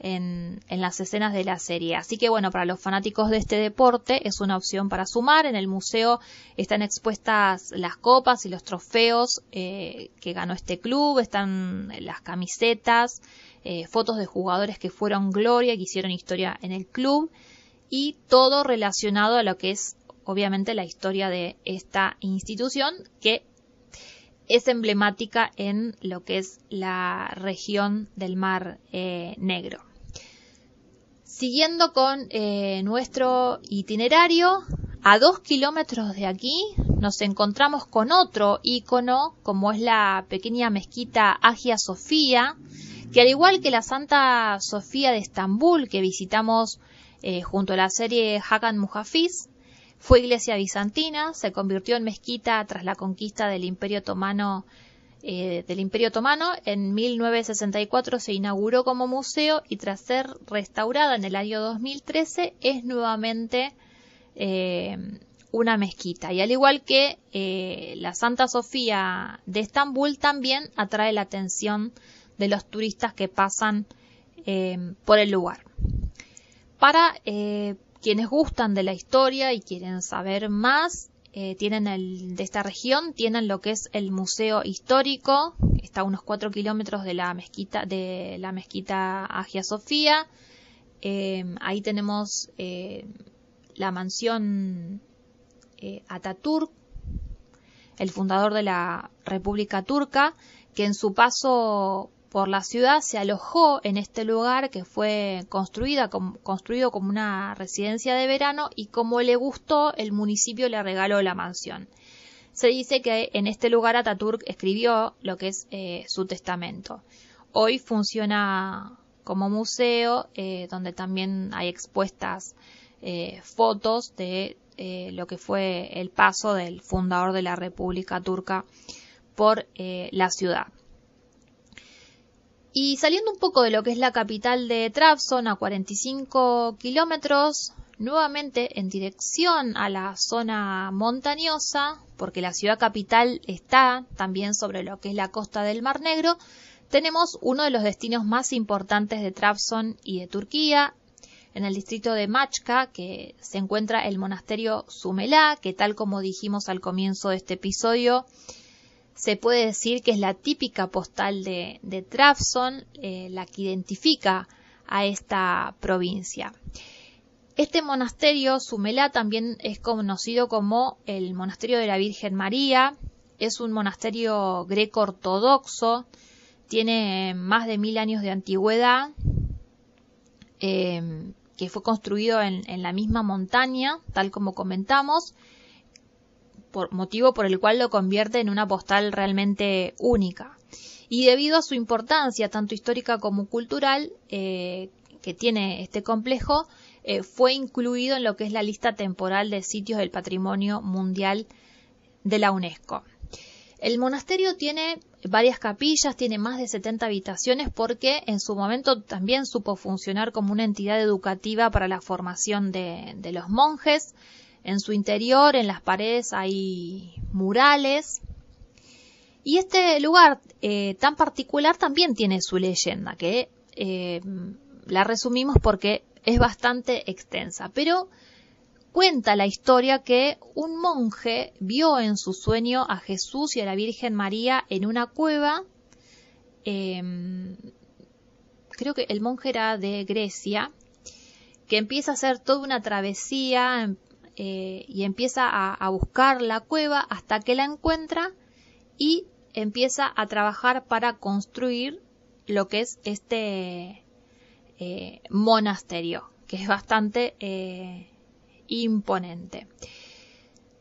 en, 0.00 0.60
las 0.68 1.00
escenas 1.00 1.32
de 1.32 1.44
la 1.44 1.58
serie. 1.58 1.96
Así 1.96 2.16
que 2.16 2.28
bueno, 2.28 2.50
para 2.50 2.64
los 2.64 2.80
fanáticos 2.80 3.30
de 3.30 3.36
este 3.36 3.56
deporte 3.56 4.26
es 4.26 4.40
una 4.40 4.56
opción 4.56 4.88
para 4.88 5.06
sumar. 5.06 5.46
En 5.46 5.56
el 5.56 5.68
museo 5.68 6.20
están 6.56 6.82
expuestas 6.82 7.70
las 7.72 7.96
copas 7.96 8.44
y 8.46 8.48
los 8.48 8.64
trofeos 8.64 9.42
eh, 9.52 10.10
que 10.20 10.32
ganó 10.32 10.54
este 10.54 10.80
club, 10.80 11.18
están 11.18 11.92
las 12.00 12.20
camisetas, 12.22 13.20
eh, 13.62 13.86
fotos 13.86 14.16
de 14.16 14.26
jugadores 14.26 14.78
que 14.78 14.90
fueron 14.90 15.30
gloria, 15.30 15.76
que 15.76 15.82
hicieron 15.82 16.10
historia 16.10 16.58
en 16.62 16.72
el 16.72 16.86
club 16.86 17.30
y 17.90 18.16
todo 18.28 18.64
relacionado 18.64 19.36
a 19.36 19.42
lo 19.42 19.56
que 19.58 19.70
es 19.70 19.96
obviamente 20.24 20.74
la 20.74 20.84
historia 20.84 21.28
de 21.28 21.56
esta 21.64 22.16
institución 22.20 22.94
que 23.20 23.42
es 24.48 24.66
emblemática 24.66 25.52
en 25.56 25.96
lo 26.00 26.24
que 26.24 26.38
es 26.38 26.60
la 26.70 27.32
región 27.36 28.08
del 28.16 28.36
Mar 28.36 28.78
eh, 28.92 29.34
Negro. 29.38 29.89
Siguiendo 31.30 31.92
con 31.92 32.26
eh, 32.30 32.82
nuestro 32.82 33.60
itinerario, 33.62 34.62
a 35.02 35.18
dos 35.20 35.38
kilómetros 35.38 36.14
de 36.16 36.26
aquí 36.26 36.60
nos 36.98 37.20
encontramos 37.22 37.86
con 37.86 38.10
otro 38.10 38.58
icono, 38.62 39.36
como 39.44 39.70
es 39.70 39.80
la 39.80 40.26
pequeña 40.28 40.70
mezquita 40.70 41.30
Agia 41.30 41.78
Sofía, 41.78 42.56
que 43.12 43.22
al 43.22 43.28
igual 43.28 43.60
que 43.60 43.70
la 43.70 43.80
Santa 43.80 44.58
Sofía 44.60 45.12
de 45.12 45.18
Estambul 45.18 45.88
que 45.88 46.00
visitamos 46.00 46.80
eh, 47.22 47.42
junto 47.42 47.74
a 47.74 47.76
la 47.76 47.90
serie 47.90 48.42
Hakan 48.46 48.76
Muhafiz, 48.76 49.48
fue 49.98 50.20
iglesia 50.20 50.56
bizantina, 50.56 51.32
se 51.32 51.52
convirtió 51.52 51.96
en 51.96 52.04
mezquita 52.04 52.62
tras 52.66 52.84
la 52.84 52.96
conquista 52.96 53.46
del 53.46 53.64
Imperio 53.64 54.00
Otomano 54.00 54.66
eh, 55.22 55.64
del 55.68 55.80
Imperio 55.80 56.08
Otomano. 56.08 56.52
En 56.64 56.94
1964 56.94 58.18
se 58.18 58.32
inauguró 58.32 58.84
como 58.84 59.06
museo 59.06 59.62
y 59.68 59.76
tras 59.76 60.00
ser 60.00 60.30
restaurada 60.46 61.14
en 61.14 61.24
el 61.24 61.36
año 61.36 61.60
2013 61.60 62.54
es 62.60 62.84
nuevamente 62.84 63.74
eh, 64.34 64.96
una 65.52 65.76
mezquita. 65.76 66.32
Y 66.32 66.40
al 66.40 66.50
igual 66.50 66.82
que 66.82 67.18
eh, 67.32 67.94
la 67.98 68.14
Santa 68.14 68.48
Sofía 68.48 69.40
de 69.44 69.60
Estambul 69.60 70.18
también 70.18 70.70
atrae 70.76 71.12
la 71.12 71.22
atención 71.22 71.92
de 72.38 72.48
los 72.48 72.64
turistas 72.64 73.12
que 73.12 73.28
pasan 73.28 73.86
por 75.04 75.18
el 75.18 75.30
lugar. 75.30 75.60
Para 76.78 77.14
quienes 77.22 78.26
gustan 78.26 78.74
de 78.74 78.82
la 78.82 78.94
historia 78.94 79.52
y 79.52 79.60
quieren 79.60 80.00
saber 80.00 80.48
más, 80.48 81.09
eh, 81.32 81.54
tienen 81.54 81.86
el, 81.86 82.34
de 82.34 82.42
esta 82.42 82.62
región 82.62 83.12
tienen 83.14 83.46
lo 83.46 83.60
que 83.60 83.70
es 83.70 83.88
el 83.92 84.10
museo 84.10 84.62
histórico 84.64 85.54
está 85.82 86.00
a 86.00 86.04
unos 86.04 86.22
4 86.22 86.50
kilómetros 86.50 87.04
de 87.04 87.14
la 87.14 87.32
mezquita 87.34 87.84
de 87.86 88.36
la 88.38 88.52
mezquita 88.52 89.26
Agia 89.26 89.62
Sofía. 89.62 90.26
Eh, 91.02 91.44
ahí 91.60 91.80
tenemos 91.80 92.50
eh, 92.58 93.06
la 93.74 93.90
mansión 93.90 95.00
Ataturk 96.08 96.70
el 97.96 98.10
fundador 98.10 98.54
de 98.54 98.62
la 98.62 99.10
República 99.24 99.82
Turca 99.82 100.34
que 100.74 100.84
en 100.84 100.94
su 100.94 101.12
paso 101.14 102.10
por 102.30 102.48
la 102.48 102.62
ciudad 102.62 103.00
se 103.00 103.18
alojó 103.18 103.80
en 103.82 103.96
este 103.96 104.24
lugar 104.24 104.70
que 104.70 104.84
fue 104.84 105.44
construida 105.48 106.08
construido 106.08 106.92
como 106.92 107.10
una 107.10 107.54
residencia 107.56 108.14
de 108.14 108.28
verano 108.28 108.70
y 108.76 108.86
como 108.86 109.20
le 109.20 109.34
gustó 109.34 109.92
el 109.96 110.12
municipio 110.12 110.68
le 110.68 110.82
regaló 110.82 111.20
la 111.22 111.34
mansión. 111.34 111.88
Se 112.52 112.68
dice 112.68 113.02
que 113.02 113.30
en 113.32 113.48
este 113.48 113.68
lugar 113.68 113.96
Ataturk 113.96 114.42
escribió 114.46 115.14
lo 115.22 115.36
que 115.36 115.48
es 115.48 115.66
eh, 115.72 116.04
su 116.08 116.26
testamento. 116.26 117.02
Hoy 117.52 117.80
funciona 117.80 118.96
como 119.24 119.50
museo 119.50 120.28
eh, 120.34 120.68
donde 120.70 120.92
también 120.92 121.50
hay 121.52 121.68
expuestas 121.68 122.54
eh, 123.02 123.40
fotos 123.42 124.14
de 124.16 124.56
lo 125.12 125.26
que 125.26 125.36
fue 125.36 125.90
el 126.00 126.08
paso 126.08 126.54
del 126.54 126.80
fundador 126.80 127.34
de 127.34 127.42
la 127.42 127.54
República 127.54 128.18
Turca 128.22 128.64
por 129.34 129.66
la 129.76 130.30
ciudad. 130.30 130.68
Y 132.72 132.96
saliendo 132.98 133.32
un 133.32 133.38
poco 133.38 133.62
de 133.62 133.70
lo 133.70 133.82
que 133.82 133.90
es 133.90 133.98
la 133.98 134.12
capital 134.12 134.68
de 134.68 134.90
Trabzon, 134.90 135.48
a 135.48 135.56
45 135.56 136.76
kilómetros, 136.78 137.72
nuevamente 137.98 138.78
en 138.78 138.88
dirección 138.88 139.76
a 139.76 139.88
la 139.88 140.16
zona 140.16 140.90
montañosa, 140.92 141.98
porque 142.16 142.40
la 142.40 142.52
ciudad 142.52 142.78
capital 142.78 143.40
está 143.46 144.04
también 144.16 144.54
sobre 144.54 144.84
lo 144.84 145.00
que 145.00 145.10
es 145.10 145.14
la 145.14 145.30
costa 145.30 145.62
del 145.62 145.82
Mar 145.82 146.00
Negro, 146.00 146.38
tenemos 146.90 147.38
uno 147.40 147.64
de 147.64 147.70
los 147.70 147.82
destinos 147.82 148.24
más 148.24 148.52
importantes 148.52 149.20
de 149.20 149.32
Trabzon 149.32 149.96
y 150.02 150.20
de 150.20 150.26
Turquía, 150.26 150.94
en 151.54 151.64
el 151.64 151.74
distrito 151.74 152.12
de 152.12 152.28
Machka, 152.28 152.86
que 152.86 153.34
se 153.40 153.58
encuentra 153.58 154.06
el 154.06 154.18
monasterio 154.18 154.84
Sumelá, 154.88 155.58
que 155.60 155.72
tal 155.72 155.94
como 155.94 156.20
dijimos 156.20 156.68
al 156.68 156.80
comienzo 156.80 157.30
de 157.30 157.36
este 157.36 157.54
episodio, 157.54 158.26
se 159.20 159.36
puede 159.36 159.66
decir 159.66 160.02
que 160.02 160.12
es 160.12 160.18
la 160.18 160.32
típica 160.32 160.86
postal 160.86 161.44
de, 161.44 161.78
de 161.82 162.00
Trabzon, 162.00 162.86
eh, 162.94 163.28
la 163.30 163.44
que 163.44 163.62
identifica 163.62 164.48
a 164.86 165.04
esta 165.04 165.74
provincia. 165.78 166.54
Este 167.54 167.82
monasterio, 167.82 168.60
Sumela, 168.60 169.10
también 169.10 169.58
es 169.60 169.78
conocido 169.78 170.48
como 170.48 170.96
el 171.04 171.34
Monasterio 171.34 171.78
de 171.78 171.86
la 171.86 171.98
Virgen 171.98 172.34
María. 172.34 172.94
Es 173.38 173.60
un 173.60 173.72
monasterio 173.72 174.64
greco-ortodoxo, 174.64 176.06
tiene 176.68 177.34
más 177.34 177.66
de 177.66 177.76
mil 177.76 177.98
años 177.98 178.22
de 178.22 178.30
antigüedad, 178.30 179.10
eh, 180.60 181.30
que 181.58 181.68
fue 181.68 181.82
construido 181.82 182.40
en, 182.40 182.62
en 182.70 182.82
la 182.82 182.94
misma 182.94 183.22
montaña, 183.22 183.98
tal 184.14 184.30
como 184.30 184.54
comentamos, 184.54 185.34
por 186.70 186.92
motivo 186.92 187.34
por 187.34 187.46
el 187.46 187.58
cual 187.58 187.78
lo 187.78 187.90
convierte 187.90 188.40
en 188.40 188.50
una 188.50 188.66
postal 188.66 189.12
realmente 189.12 189.94
única. 189.98 190.56
Y 191.08 191.26
debido 191.26 191.58
a 191.58 191.62
su 191.62 191.74
importancia, 191.74 192.48
tanto 192.48 192.74
histórica 192.74 193.18
como 193.18 193.46
cultural, 193.46 194.12
eh, 194.28 194.90
que 195.22 195.34
tiene 195.34 195.82
este 195.82 196.02
complejo, 196.02 196.66
eh, 197.02 197.22
fue 197.22 197.52
incluido 197.52 198.16
en 198.16 198.24
lo 198.24 198.36
que 198.36 198.44
es 198.44 198.52
la 198.52 198.62
lista 198.62 198.94
temporal 198.94 199.50
de 199.50 199.62
sitios 199.62 199.98
del 199.98 200.10
patrimonio 200.10 200.80
mundial 200.80 201.46
de 202.24 202.38
la 202.38 202.52
UNESCO. 202.52 203.02
El 203.78 203.98
monasterio 203.98 204.56
tiene 204.56 205.00
varias 205.24 205.58
capillas, 205.58 206.14
tiene 206.14 206.36
más 206.36 206.58
de 206.58 206.68
70 206.68 207.06
habitaciones 207.06 207.70
porque 207.74 208.22
en 208.26 208.38
su 208.38 208.54
momento 208.54 209.02
también 209.02 209.46
supo 209.46 209.74
funcionar 209.74 210.32
como 210.32 210.52
una 210.52 210.64
entidad 210.64 211.00
educativa 211.00 211.70
para 211.70 211.88
la 211.88 212.02
formación 212.02 212.72
de, 212.72 213.14
de 213.16 213.32
los 213.32 213.48
monjes. 213.48 214.14
En 214.62 214.80
su 214.80 214.92
interior, 214.92 215.56
en 215.56 215.66
las 215.66 215.80
paredes, 215.80 216.32
hay 216.32 217.14
murales. 217.32 218.20
Y 219.42 219.58
este 219.58 219.98
lugar 220.00 220.40
eh, 220.60 220.96
tan 221.00 221.16
particular 221.16 221.76
también 221.76 222.14
tiene 222.14 222.40
su 222.42 222.58
leyenda, 222.58 223.16
que 223.16 223.48
eh, 223.74 224.20
la 224.86 225.04
resumimos 225.04 225.56
porque 225.62 226.04
es 226.24 226.38
bastante 226.38 227.10
extensa. 227.10 227.70
Pero 227.72 228.08
cuenta 228.92 229.36
la 229.36 229.46
historia 229.46 230.00
que 230.02 230.38
un 230.54 230.80
monje 230.80 231.52
vio 231.60 231.98
en 231.98 232.16
su 232.16 232.32
sueño 232.32 232.84
a 232.88 232.98
Jesús 232.98 233.56
y 233.56 233.60
a 233.60 233.64
la 233.64 233.74
Virgen 233.74 234.14
María 234.14 234.64
en 234.68 234.86
una 234.86 235.06
cueva. 235.06 235.62
Em, 236.64 237.56
creo 238.70 238.94
que 238.94 239.06
el 239.08 239.20
monje 239.20 239.48
era 239.48 239.78
de 239.78 240.04
Grecia, 240.04 240.70
que 241.68 241.78
empieza 241.78 242.10
a 242.10 242.14
hacer 242.14 242.38
toda 242.38 242.62
una 242.62 242.82
travesía, 242.82 243.94
eh, 244.42 244.86
y 244.88 245.04
empieza 245.04 245.50
a, 245.50 245.88
buscar 245.90 246.40
la 246.40 246.60
cueva 246.60 247.00
hasta 247.00 247.40
que 247.40 247.54
la 247.54 247.66
encuentra 247.66 248.32
y 248.96 249.26
empieza 249.52 250.10
a 250.16 250.28
trabajar 250.28 250.86
para 250.86 251.18
construir 251.18 252.00
lo 252.46 252.66
que 252.66 252.80
es 252.80 252.98
este 253.04 254.02
eh, 254.78 255.20
monasterio, 255.28 256.30
que 256.46 256.56
es 256.56 256.66
bastante 256.66 257.34
eh, 257.38 258.08
imponente. 258.66 259.66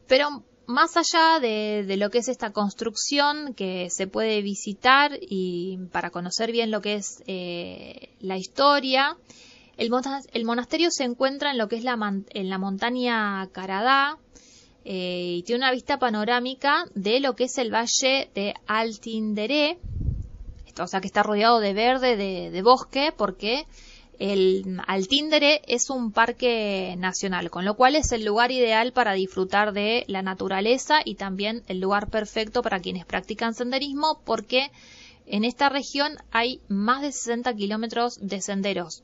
Pero 0.08 0.46
más 0.66 0.96
allá 0.96 1.42
de, 1.42 1.84
de, 1.86 1.98
lo 1.98 2.10
que 2.12 2.20
es 2.20 2.30
esta 2.30 2.54
construcción 2.54 3.54
que 3.56 3.90
se 3.90 4.08
puede 4.08 4.42
visitar 4.42 5.20
y 5.20 5.80
para 5.92 6.12
conocer 6.12 6.54
bien 6.54 6.72
lo 6.72 6.80
que 6.80 6.94
es 6.94 7.22
la 7.28 8.38
historia, 8.38 9.18
el, 9.80 10.46
monasterio 10.46 10.92
se 10.92 11.06
encuentra 11.06 11.52
en 11.52 11.58
lo 11.58 11.70
que 11.70 11.78
es 11.78 11.84
la, 11.84 11.98
en 12.32 12.50
la 12.50 12.58
montaña 12.58 13.48
Caradá 13.54 14.18
eh, 14.84 15.36
y 15.38 15.44
tiene 15.44 15.60
una 15.60 15.72
vista 15.72 16.00
panorámica 16.00 16.86
de 16.96 17.22
lo 17.22 17.36
que 17.36 17.46
es 17.46 17.58
el 17.58 17.74
valle 17.74 18.30
de 18.36 18.54
Altinderé, 18.68 19.80
o 20.78 20.88
sea 20.88 21.00
que 21.00 21.08
está 21.08 21.24
rodeado 21.24 21.60
de 21.60 21.74
verde, 21.74 22.18
de, 22.18 22.62
bosque, 22.62 23.14
porque 23.16 23.66
el 24.20 24.82
Altinderé 24.86 25.62
es 25.66 25.90
un 25.90 26.12
parque 26.12 26.96
nacional, 26.98 27.50
con 27.50 27.64
lo 27.64 27.76
cual 27.76 27.96
es 27.96 28.12
el 28.12 28.26
lugar 28.26 28.52
ideal 28.52 28.92
para 28.92 29.14
disfrutar 29.14 29.72
de 29.72 30.04
la 30.08 30.22
naturaleza 30.22 31.00
y 31.06 31.16
también 31.16 31.64
el 31.68 31.80
lugar 31.80 32.10
perfecto 32.10 32.62
para 32.62 32.82
quienes 32.82 33.06
practican 33.06 33.54
senderismo, 33.54 34.20
porque 34.26 34.72
en 35.26 35.46
esta 35.46 35.70
región 35.70 36.18
hay 36.32 36.60
más 36.68 37.02
de 37.02 37.14
60 37.14 37.54
kilómetros 37.54 38.18
de 38.22 38.42
senderos 38.42 39.04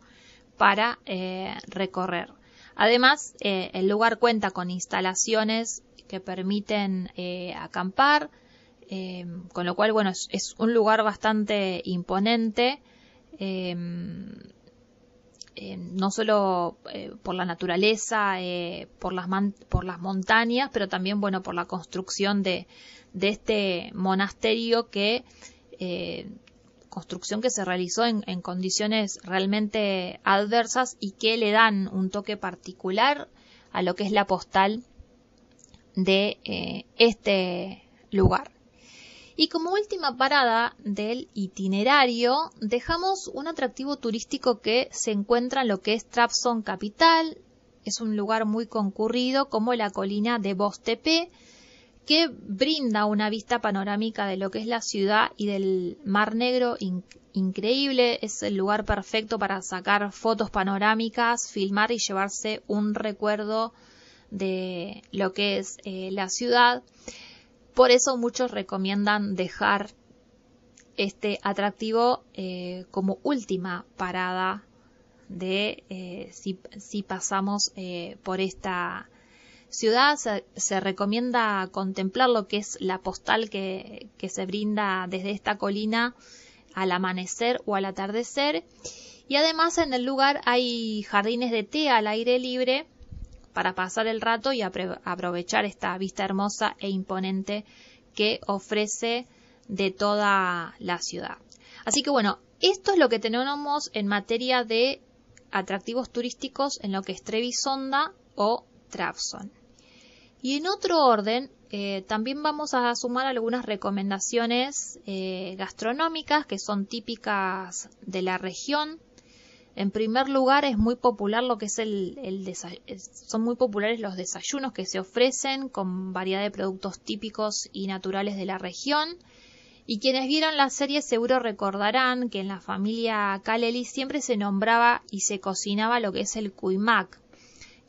para 0.57 0.99
eh, 1.05 1.55
recorrer. 1.67 2.31
Además, 2.75 3.35
eh, 3.39 3.71
el 3.73 3.87
lugar 3.87 4.19
cuenta 4.19 4.51
con 4.51 4.69
instalaciones 4.69 5.83
que 6.07 6.19
permiten 6.19 7.11
eh, 7.15 7.53
acampar, 7.55 8.29
con 9.51 9.65
lo 9.65 9.75
cual, 9.75 9.93
bueno, 9.93 10.11
es, 10.11 10.55
un 10.59 10.75
lugar 10.75 11.01
bastante 11.01 11.81
imponente, 11.85 12.83
no 15.75 16.11
solo 16.11 16.77
por 17.23 17.33
la 17.33 17.45
naturaleza, 17.45 18.35
por, 18.99 19.13
las 19.13 19.27
por 19.69 19.85
las 19.85 19.99
montañas, 19.99 20.69
pero 20.71 20.87
también, 20.87 21.19
bueno, 21.19 21.41
por 21.41 21.55
la 21.55 21.65
construcción 21.65 22.43
de 22.43 22.67
este 23.19 23.89
monasterio 23.95 24.91
que 24.91 25.25
construcción 26.95 27.41
que 27.41 27.49
se 27.49 27.65
realizó 27.65 28.05
en, 28.05 28.41
condiciones 28.41 29.19
realmente 29.21 30.21
adversas 30.23 30.95
y 31.01 31.11
que 31.11 31.35
le 31.35 31.51
dan 31.51 31.89
un 31.89 32.09
toque 32.09 32.37
particular 32.37 33.27
a 33.73 33.81
lo 33.81 33.95
que 33.95 34.05
es 34.05 34.13
la 34.13 34.25
postal 34.27 34.81
de 35.97 36.37
eh, 36.45 36.85
este 36.97 37.83
lugar. 38.11 38.49
Y 39.35 39.49
como 39.49 39.73
última 39.73 40.15
parada 40.15 40.73
del 40.85 41.27
itinerario, 41.33 42.51
dejamos 42.61 43.27
un 43.27 43.49
atractivo 43.49 43.97
turístico 43.97 44.61
que 44.61 44.87
se 44.93 45.11
encuentra 45.11 45.63
en 45.63 45.67
lo 45.67 45.81
que 45.81 45.95
es 45.95 46.05
Trabzon 46.05 46.61
capital. 46.61 47.37
Es 47.83 47.99
un 47.99 48.15
lugar 48.15 48.45
muy 48.45 48.67
concurrido 48.67 49.49
como 49.49 49.73
la 49.73 49.89
colina 49.89 50.39
de 50.39 50.53
Bostepe, 50.53 51.29
que 52.05 52.29
brinda 52.29 53.05
una 53.05 53.29
vista 53.29 53.59
panorámica 53.59 54.27
de 54.27 54.37
lo 54.37 54.51
que 54.51 54.59
es 54.59 54.67
la 54.67 54.81
ciudad 54.81 55.31
y 55.37 55.47
del 55.47 55.97
Mar 56.05 56.35
Negro 56.35 56.77
increíble. 57.33 58.19
Es 58.21 58.43
el 58.43 58.55
lugar 58.55 58.85
perfecto 58.85 59.39
para 59.39 59.61
sacar 59.61 60.11
fotos 60.11 60.49
panorámicas, 60.49 61.49
filmar 61.51 61.91
y 61.91 61.97
llevarse 61.97 62.63
un 62.67 62.93
recuerdo 62.93 63.73
de 64.31 65.03
lo 65.11 65.33
que 65.33 65.57
es 65.57 65.77
eh, 65.83 66.09
la 66.11 66.29
ciudad. 66.29 66.83
Por 67.73 67.91
eso 67.91 68.17
muchos 68.17 68.51
recomiendan 68.51 69.35
dejar 69.35 69.89
este 70.97 71.39
atractivo 71.43 72.23
eh, 72.33 72.85
como 72.91 73.19
última 73.23 73.85
parada 73.97 74.63
de 75.27 75.83
eh, 75.89 76.29
si, 76.31 76.59
si, 76.77 77.01
pasamos 77.01 77.73
por 78.23 78.39
esta 78.39 79.09
ciudad 79.69 80.17
se, 80.17 80.79
recomienda 80.79 81.67
contemplar 81.71 82.29
lo 82.29 82.47
que 82.47 82.57
es 82.57 82.77
la 82.79 82.99
postal 82.99 83.49
que, 83.49 84.09
se 84.27 84.45
brinda 84.45 85.05
desde 85.09 85.31
esta 85.31 85.57
colina 85.57 86.15
al 86.73 86.91
amanecer 86.91 87.61
o 87.65 87.75
al 87.75 87.85
atardecer. 87.85 88.63
Y 89.27 89.37
además 89.37 89.77
en 89.77 89.93
el 89.93 90.03
lugar 90.03 90.41
hay 90.45 91.03
jardines 91.03 91.51
de 91.51 91.63
té 91.63 91.89
al 91.89 92.07
aire 92.07 92.37
libre 92.39 92.87
para 93.53 93.73
pasar 93.73 94.07
el 94.07 94.21
rato 94.21 94.53
y 94.53 94.61
aprovechar 94.61 95.65
esta 95.65 95.97
vista 95.97 96.25
hermosa 96.25 96.75
e 96.79 96.89
imponente 96.89 97.65
que 98.13 98.39
ofrece 98.47 99.27
de 99.67 99.91
toda 99.91 100.75
la 100.79 100.99
ciudad. 100.99 101.37
Así 101.85 102.03
que 102.03 102.09
bueno, 102.09 102.39
esto 102.59 102.91
es 102.91 102.97
lo 102.97 103.09
que 103.09 103.19
tenemos 103.19 103.89
en 103.93 104.07
materia 104.07 104.63
de 104.63 105.01
atractivos 105.51 106.09
turísticos 106.09 106.79
en 106.81 106.91
lo 106.91 107.01
que 107.01 107.13
es 107.13 107.23
Trevisonda 107.23 108.11
o 108.35 108.65
Y 110.41 110.57
en 110.57 110.67
otro 110.67 111.05
orden, 111.05 111.49
eh, 111.71 112.03
también 112.07 112.43
vamos 112.43 112.73
a 112.73 112.93
sumar 112.95 113.25
algunas 113.25 113.65
recomendaciones 113.65 114.99
eh, 115.05 115.55
gastronómicas 115.57 116.45
que 116.45 116.59
son 116.59 116.85
típicas 116.85 117.89
de 118.01 118.21
la 118.21 118.37
región. 118.37 118.99
En 119.75 119.91
primer 119.91 120.29
lugar, 120.29 120.63
es 120.63 120.77
muy 120.77 120.95
popular 120.95 121.43
lo 121.43 121.57
que 121.57 121.65
es 121.65 121.79
el, 121.79 122.17
son 123.25 123.41
muy 123.41 123.55
populares 123.55 123.99
los 123.99 124.15
desayunos 124.15 124.71
que 124.71 124.85
se 124.85 124.99
ofrecen 124.99 125.67
con 125.67 126.13
variedad 126.13 126.41
de 126.41 126.51
productos 126.51 126.99
típicos 126.99 127.67
y 127.73 127.87
naturales 127.87 128.37
de 128.37 128.45
la 128.45 128.57
región. 128.57 129.17
Y 129.85 129.99
quienes 129.99 130.27
vieron 130.27 130.57
la 130.57 130.69
serie 130.69 131.01
seguro 131.01 131.39
recordarán 131.39 132.29
que 132.29 132.39
en 132.39 132.47
la 132.47 132.61
familia 132.61 133.41
Kaleli 133.43 133.83
siempre 133.83 134.21
se 134.21 134.37
nombraba 134.37 135.03
y 135.11 135.21
se 135.21 135.39
cocinaba 135.39 135.99
lo 135.99 136.11
que 136.11 136.21
es 136.21 136.35
el 136.37 136.53
kuimak, 136.53 137.19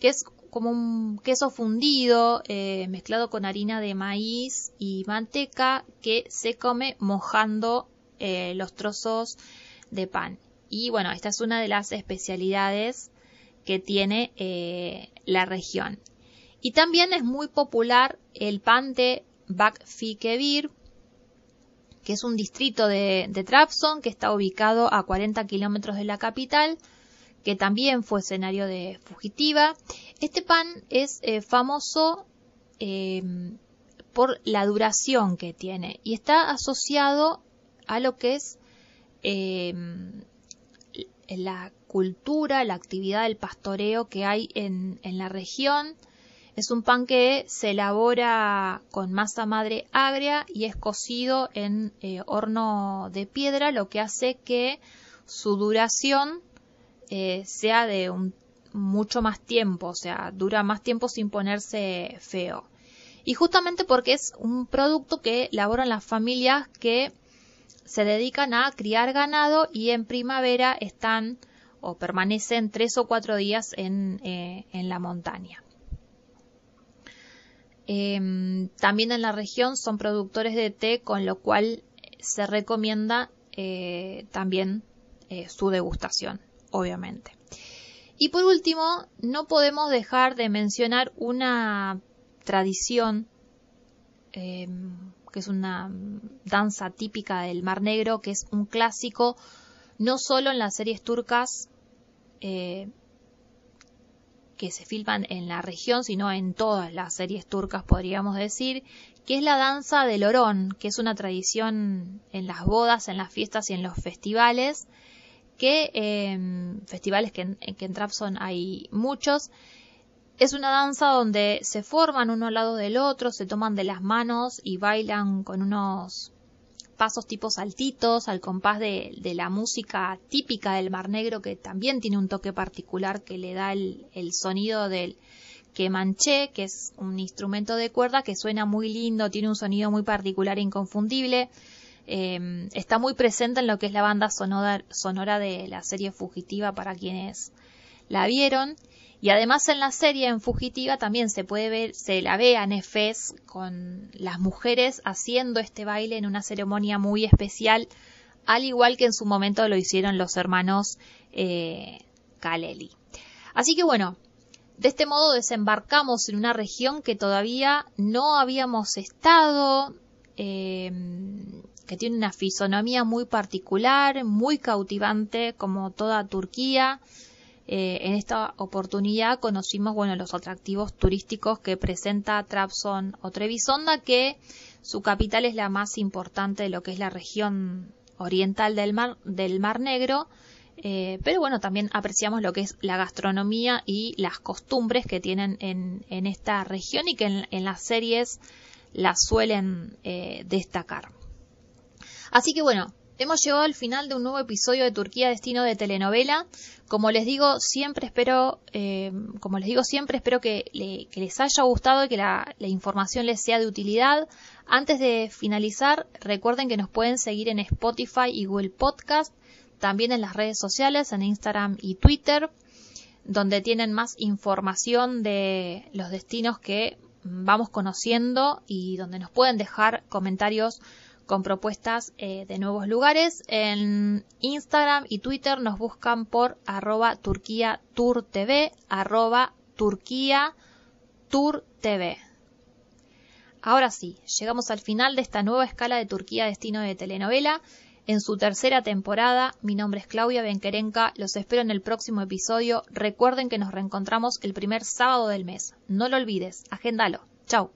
que 0.01 0.09
es 0.09 0.25
como 0.57 0.71
un 0.71 1.19
queso 1.19 1.51
fundido 1.51 2.43
eh, 2.49 2.87
mezclado 2.89 3.29
con 3.29 3.45
harina 3.45 3.79
de 3.79 3.95
maíz 3.95 4.73
y 4.79 5.05
manteca 5.07 5.85
que 6.01 6.25
se 6.31 6.57
come 6.57 6.97
mojando 6.99 7.91
eh, 8.21 8.55
los 8.55 8.73
trozos 8.73 9.37
de 9.91 10.07
pan. 10.07 10.39
Y 10.71 10.89
bueno, 10.89 11.13
esta 11.13 11.29
es 11.29 11.43
una 11.43 11.61
de 11.61 11.69
las 11.69 11.93
especialidades 11.93 13.11
que 13.67 13.81
tiene 13.81 14.33
eh, 14.37 15.11
la 15.27 15.45
región. 15.45 15.99
Y 16.63 16.71
también 16.71 17.13
es 17.13 17.23
muy 17.23 17.49
popular 17.49 18.19
el 18.33 18.61
pan 18.61 18.95
de 18.95 19.25
Bakfikebir, 19.49 20.71
que 22.03 22.15
es 22.15 22.25
un 22.25 22.35
distrito 22.35 22.89
de, 22.89 23.27
de 23.29 23.45
Trabzon 23.45 24.01
que 24.01 24.09
está 24.09 24.33
ubicado 24.33 24.91
a 24.91 25.03
40 25.03 25.47
kilómetros 25.47 25.97
de 25.97 26.05
la 26.05 26.17
capital, 26.17 26.79
que 27.47 27.55
también 27.55 28.03
fue 28.03 28.19
escenario 28.19 28.67
de 28.67 28.99
Fugitiva. 29.05 29.77
Este 30.21 30.43
pan 30.43 30.67
es 30.91 31.21
eh, 31.23 31.43
famoso 31.43 32.27
em, 32.81 33.59
por 34.13 34.41
la 34.43 34.67
duración 34.67 35.37
que 35.37 35.53
tiene 35.53 36.01
y 36.03 36.15
está 36.15 36.51
asociado 36.51 37.41
a 37.87 38.01
lo 38.01 38.17
que 38.17 38.35
es 38.35 38.59
em, 39.23 40.25
la 41.29 41.71
cultura, 41.87 42.65
la 42.65 42.75
actividad 42.75 43.23
del 43.23 43.37
pastoreo 43.37 44.09
que 44.09 44.25
hay 44.25 44.49
en, 44.55 44.99
la 45.05 45.29
región 45.29 45.95
es 46.57 46.73
un 46.73 46.83
pan 46.83 47.07
que 47.07 47.45
se 47.47 47.71
elabora 47.71 48.83
con 48.91 49.13
masa 49.13 49.47
madre 49.47 49.87
agria 49.93 50.47
y 50.49 50.65
es 50.65 50.75
cocido 50.75 51.49
en 51.55 51.93
eh, 52.01 52.23
horno 52.27 53.09
de 53.13 53.25
piedra, 53.25 53.71
lo 53.71 53.89
que 53.89 54.01
hace 54.01 54.35
que 54.35 54.81
su 55.27 55.57
duración 55.57 56.43
eh, 57.11 57.45
sea 57.47 57.87
de 57.87 58.13
mucho 58.73 59.23
más 59.23 59.41
tiempo, 59.41 59.89
o 59.89 59.95
sea, 59.95 60.31
dura 60.35 60.63
más 60.63 60.83
tiempo 60.83 61.09
sin 61.09 61.31
ponerse 61.31 62.17
feo. 62.21 62.65
Y 63.25 63.35
justamente 63.35 63.85
porque 63.85 64.13
es 64.13 64.33
un 64.39 64.67
producto 64.67 65.21
que 65.21 65.49
elaboran 65.53 65.89
las 65.89 66.05
familias 66.05 66.69
que 66.81 67.13
se 67.85 68.05
dedican 68.05 68.55
a 68.55 68.71
criar 68.73 69.13
ganado 69.13 69.69
y 69.73 69.91
en 69.91 70.05
primavera 70.05 70.77
están 70.81 71.39
o 71.81 71.97
permanecen 71.97 72.71
tres 72.71 72.99
o 72.99 73.07
cuatro 73.07 73.37
días 73.37 73.73
en, 73.77 74.21
eh, 74.25 74.65
la 74.73 74.99
montaña. 74.99 75.63
Em, 77.87 78.69
también 78.81 79.13
en 79.13 79.23
la 79.23 79.31
región 79.31 79.77
son 79.77 79.97
productores 79.97 80.57
de 80.57 80.71
té, 80.71 81.01
con 81.01 81.25
lo 81.25 81.37
cual 81.37 81.85
se 82.19 82.47
recomienda 82.47 83.31
eh, 83.53 84.27
también 84.33 84.83
su 85.49 85.71
degustación, 85.71 86.41
obviamente. 86.71 87.33
Y 88.19 88.31
por 88.31 88.45
último, 88.45 89.07
no 89.21 89.47
podemos 89.47 89.91
dejar 89.91 90.37
de 90.37 90.49
mencionar 90.49 91.13
una 91.17 92.01
tradición 92.45 93.27
em, 94.33 95.13
que 95.33 95.41
es 95.41 95.49
una 95.49 95.91
danza 96.45 96.91
típica 96.91 97.43
del 97.43 97.63
Mar 97.63 97.83
Negro, 97.83 98.21
que 98.21 98.31
es 98.31 98.47
un 98.51 98.65
clásico 98.65 99.37
no 99.99 100.19
solo 100.19 100.51
en 100.51 100.59
las 100.59 100.77
series 100.77 101.03
turcas 101.03 101.69
eh, 102.41 102.89
que 104.57 104.71
se 104.71 104.87
filman 104.87 105.27
en 105.29 105.49
la 105.49 105.61
región, 105.61 106.05
sino 106.05 106.33
en 106.33 106.55
todas 106.55 106.93
las 106.93 107.15
series 107.15 107.47
turcas, 107.47 107.83
podríamos 107.83 108.37
decir, 108.37 108.83
que 109.27 109.37
es 109.37 109.43
la 109.43 109.57
danza 109.57 110.07
del 110.07 110.25
orón, 110.25 110.75
que 110.79 110.89
es 110.89 110.99
una 110.99 111.15
tradición 111.15 112.23
en 112.33 112.47
las 112.47 112.65
bodas, 112.65 113.09
en 113.09 113.19
las 113.19 113.33
fiestas 113.33 113.69
y 113.71 113.75
en 113.75 113.83
los 113.83 113.97
festivales, 113.97 114.87
que 115.57 115.91
eh, 115.95 116.39
festivales 116.87 117.33
que 117.33 117.43
en, 117.43 117.57
que 117.57 117.85
en 117.85 117.93
Trabzon 117.93 118.37
hay 118.41 118.89
muchos. 118.91 119.51
Es 120.39 120.53
una 120.53 120.71
danza 120.71 121.07
donde 121.09 121.61
se 121.63 121.83
forman 121.83 122.29
uno 122.29 122.47
al 122.47 122.55
lado 122.55 122.77
del 122.77 122.99
otro, 122.99 123.33
se 123.33 123.47
toman 123.47 123.75
de 123.75 123.85
las 123.85 124.03
manos 124.03 124.61
y 124.63 124.77
bailan 124.77 125.45
con 125.45 125.63
unos 125.63 126.33
pasos 126.97 127.27
tipo 127.27 127.51
saltitos 127.51 128.29
al 128.29 128.41
compás 128.41 128.79
de, 128.79 129.13
la 129.35 129.51
música 129.51 130.19
típica 130.29 130.75
del 130.75 130.91
Mar 130.91 131.09
Negro 131.09 131.41
que 131.41 131.57
también 131.57 132.01
tiene 132.01 132.19
un 132.19 132.29
toque 132.29 132.53
particular 132.53 133.23
que 133.23 133.39
le 133.39 133.55
da 133.55 133.73
el, 133.73 134.33
sonido 134.33 134.89
del 134.89 135.17
manché 135.91 136.51
que 136.53 136.65
es 136.65 136.93
un 136.97 137.19
instrumento 137.19 137.77
de 137.77 137.91
cuerda 137.91 138.23
que 138.23 138.35
suena 138.35 138.65
muy 138.65 138.93
lindo, 138.93 139.31
tiene 139.31 139.49
un 139.49 139.57
sonido 139.57 139.91
muy 139.91 140.03
particular 140.03 140.59
e 140.59 140.63
inconfundible. 140.63 141.51
Eh, 142.07 142.69
está 142.73 142.99
muy 142.99 143.15
presente 143.15 143.61
en 143.61 143.67
lo 143.67 143.79
que 143.79 143.87
es 143.87 143.93
la 143.93 144.03
banda 144.03 144.31
sonora, 144.31 144.85
sonora 144.91 145.39
de 145.39 145.67
la 145.69 145.83
serie 145.83 146.13
Fugitiva 146.13 146.73
para 146.73 146.95
quienes 146.95 147.53
la 148.09 148.27
vieron. 148.27 148.77
Y 149.21 149.31
además 149.31 149.69
en 149.69 149.81
la 149.81 149.91
serie, 149.93 150.29
en 150.29 150.41
Fugitiva, 150.41 150.99
también 150.99 151.31
se 151.31 151.43
puede 151.43 151.69
ver, 151.69 151.95
se 151.95 152.23
la 152.23 152.37
ve 152.37 152.57
a 152.57 152.67
Nefes 152.67 153.35
con 153.47 154.11
las 154.13 154.39
mujeres 154.39 155.01
haciendo 155.05 155.59
este 155.59 155.85
baile 155.85 156.19
en 156.19 156.27
una 156.27 156.43
ceremonia 156.43 156.99
muy 156.99 157.25
especial, 157.25 157.89
al 158.45 158.65
igual 158.65 158.97
que 158.97 159.07
en 159.07 159.13
su 159.13 159.25
momento 159.25 159.67
lo 159.69 159.77
hicieron 159.77 160.19
los 160.19 160.37
hermanos 160.37 160.99
eh, 161.33 161.99
Kaleli. 162.41 162.91
Así 163.55 163.75
que 163.75 163.85
bueno, 163.85 164.17
de 164.77 164.89
este 164.89 165.07
modo 165.07 165.33
desembarcamos 165.33 166.29
en 166.29 166.37
una 166.37 166.53
región 166.53 167.01
que 167.01 167.17
todavía 167.17 167.87
no 167.97 168.39
habíamos 168.39 168.99
estado, 168.99 169.95
eh, 170.37 170.93
que 171.87 171.97
tiene 171.97 172.17
una 172.17 172.33
fisonomía 172.33 173.05
muy 173.05 173.25
particular, 173.25 174.25
muy 174.25 174.59
cautivante, 174.59 175.55
como 175.57 175.91
toda 175.91 176.27
Turquía. 176.27 177.01
Eh, 177.69 177.99
en 178.03 178.15
esta 178.15 178.55
oportunidad 178.59 179.41
conocimos 179.41 179.95
bueno, 179.95 180.15
los 180.15 180.35
atractivos 180.35 180.93
turísticos 180.93 181.59
que 181.59 181.77
presenta 181.77 182.43
Trabzon 182.45 183.17
o 183.23 183.31
Trebisonda, 183.33 183.99
que 183.99 184.37
su 184.83 185.03
capital 185.03 185.45
es 185.45 185.55
la 185.55 185.69
más 185.69 185.99
importante 185.99 186.63
de 186.63 186.69
lo 186.69 186.83
que 186.83 186.93
es 186.93 187.01
la 187.01 187.11
región 187.11 187.93
oriental 188.19 188.77
del 188.77 188.93
Mar, 188.93 189.17
del 189.25 189.59
mar 189.59 189.81
Negro. 189.81 190.29
Eh, 190.77 191.19
pero 191.25 191.41
bueno, 191.41 191.59
también 191.59 191.91
apreciamos 191.93 192.43
lo 192.43 192.53
que 192.53 192.61
es 192.61 192.77
la 192.83 192.97
gastronomía 192.97 193.83
y 193.87 194.15
las 194.19 194.39
costumbres 194.39 195.07
que 195.07 195.21
tienen 195.21 195.57
en, 195.61 196.27
esta 196.27 196.63
región 196.65 197.09
y 197.09 197.17
que 197.17 197.47
en, 197.51 197.65
las 197.65 197.83
series 197.83 198.41
las 198.93 199.25
suelen 199.27 199.97
eh, 200.05 200.45
destacar. 200.47 201.09
Así 202.37 202.53
que 202.53 202.61
bueno, 202.61 202.93
Hemos 203.19 203.41
llegado 203.43 203.63
al 203.63 203.73
final 203.73 204.11
de 204.11 204.15
un 204.15 204.25
nuevo 204.25 204.39
episodio 204.39 204.85
de 204.85 204.93
Turquía 204.93 205.31
Destino 205.31 205.63
de 205.63 205.75
Telenovela. 205.75 206.47
Como 206.87 207.11
les 207.11 207.25
digo, 207.25 207.59
siempre 207.61 208.05
espero, 208.05 208.61
eh, 208.75 209.11
como 209.41 209.59
les 209.59 209.67
digo, 209.67 209.85
siempre 209.85 210.19
espero 210.19 210.43
que, 210.43 210.71
les 210.75 211.41
haya 211.41 211.63
gustado 211.63 212.05
y 212.05 212.09
que 212.11 212.19
la, 212.19 212.55
información 212.59 213.25
les 213.25 213.41
sea 213.41 213.59
de 213.59 213.67
utilidad. 213.67 214.29
Antes 214.67 215.01
de 215.01 215.31
finalizar, 215.33 216.07
recuerden 216.21 216.69
que 216.69 216.77
nos 216.77 216.91
pueden 216.91 217.17
seguir 217.17 217.49
en 217.49 217.59
Spotify 217.59 218.29
y 218.31 218.45
Google 218.45 218.69
Podcast, 218.69 219.33
también 219.79 220.13
en 220.13 220.21
las 220.21 220.35
redes 220.35 220.59
sociales, 220.59 221.13
en 221.13 221.23
Instagram 221.23 221.79
y 221.81 221.95
Twitter, 221.95 222.51
donde 223.25 223.63
tienen 223.63 223.95
más 223.95 224.15
información 224.19 225.23
de 225.23 225.89
los 225.95 226.11
destinos 226.11 226.59
que 226.59 226.99
vamos 227.25 227.71
conociendo 227.71 228.63
y 228.67 228.99
donde 228.99 229.21
nos 229.21 229.31
pueden 229.31 229.57
dejar 229.57 230.05
comentarios 230.11 230.83
con 231.27 231.43
propuestas 231.43 232.13
eh, 232.19 232.47
de 232.47 232.59
nuevos 232.59 232.87
lugares. 232.89 233.43
En 233.49 234.25
Instagram 234.41 235.05
y 235.09 235.19
Twitter 235.19 235.61
nos 235.61 235.79
buscan 235.79 236.25
por 236.25 236.57
arroba 236.67 237.17
Turquía 237.17 237.81
TV. 241.81 242.19
Ahora 243.63 243.91
sí, 243.91 244.17
llegamos 244.39 244.71
al 244.71 244.79
final 244.79 245.17
de 245.17 245.23
esta 245.23 245.43
nueva 245.43 245.65
escala 245.65 245.97
de 245.97 246.07
Turquía 246.07 246.47
Destino 246.47 246.81
de 246.81 246.95
Telenovela. 246.95 247.61
En 248.07 248.21
su 248.21 248.37
tercera 248.37 248.83
temporada, 248.83 249.53
mi 249.63 249.75
nombre 249.75 249.99
es 249.99 250.07
Claudia 250.07 250.43
Benquerenca, 250.43 251.13
los 251.17 251.35
espero 251.35 251.63
en 251.63 251.73
el 251.73 251.83
próximo 251.83 252.23
episodio. 252.23 252.85
Recuerden 252.89 253.49
que 253.49 253.59
nos 253.59 253.73
reencontramos 253.73 254.39
el 254.43 254.55
primer 254.55 254.85
sábado 254.85 255.27
del 255.27 255.45
mes. 255.45 255.75
No 255.89 256.09
lo 256.09 256.17
olvides, 256.17 256.63
agéndalo. 256.71 257.27
Chao. 257.47 257.73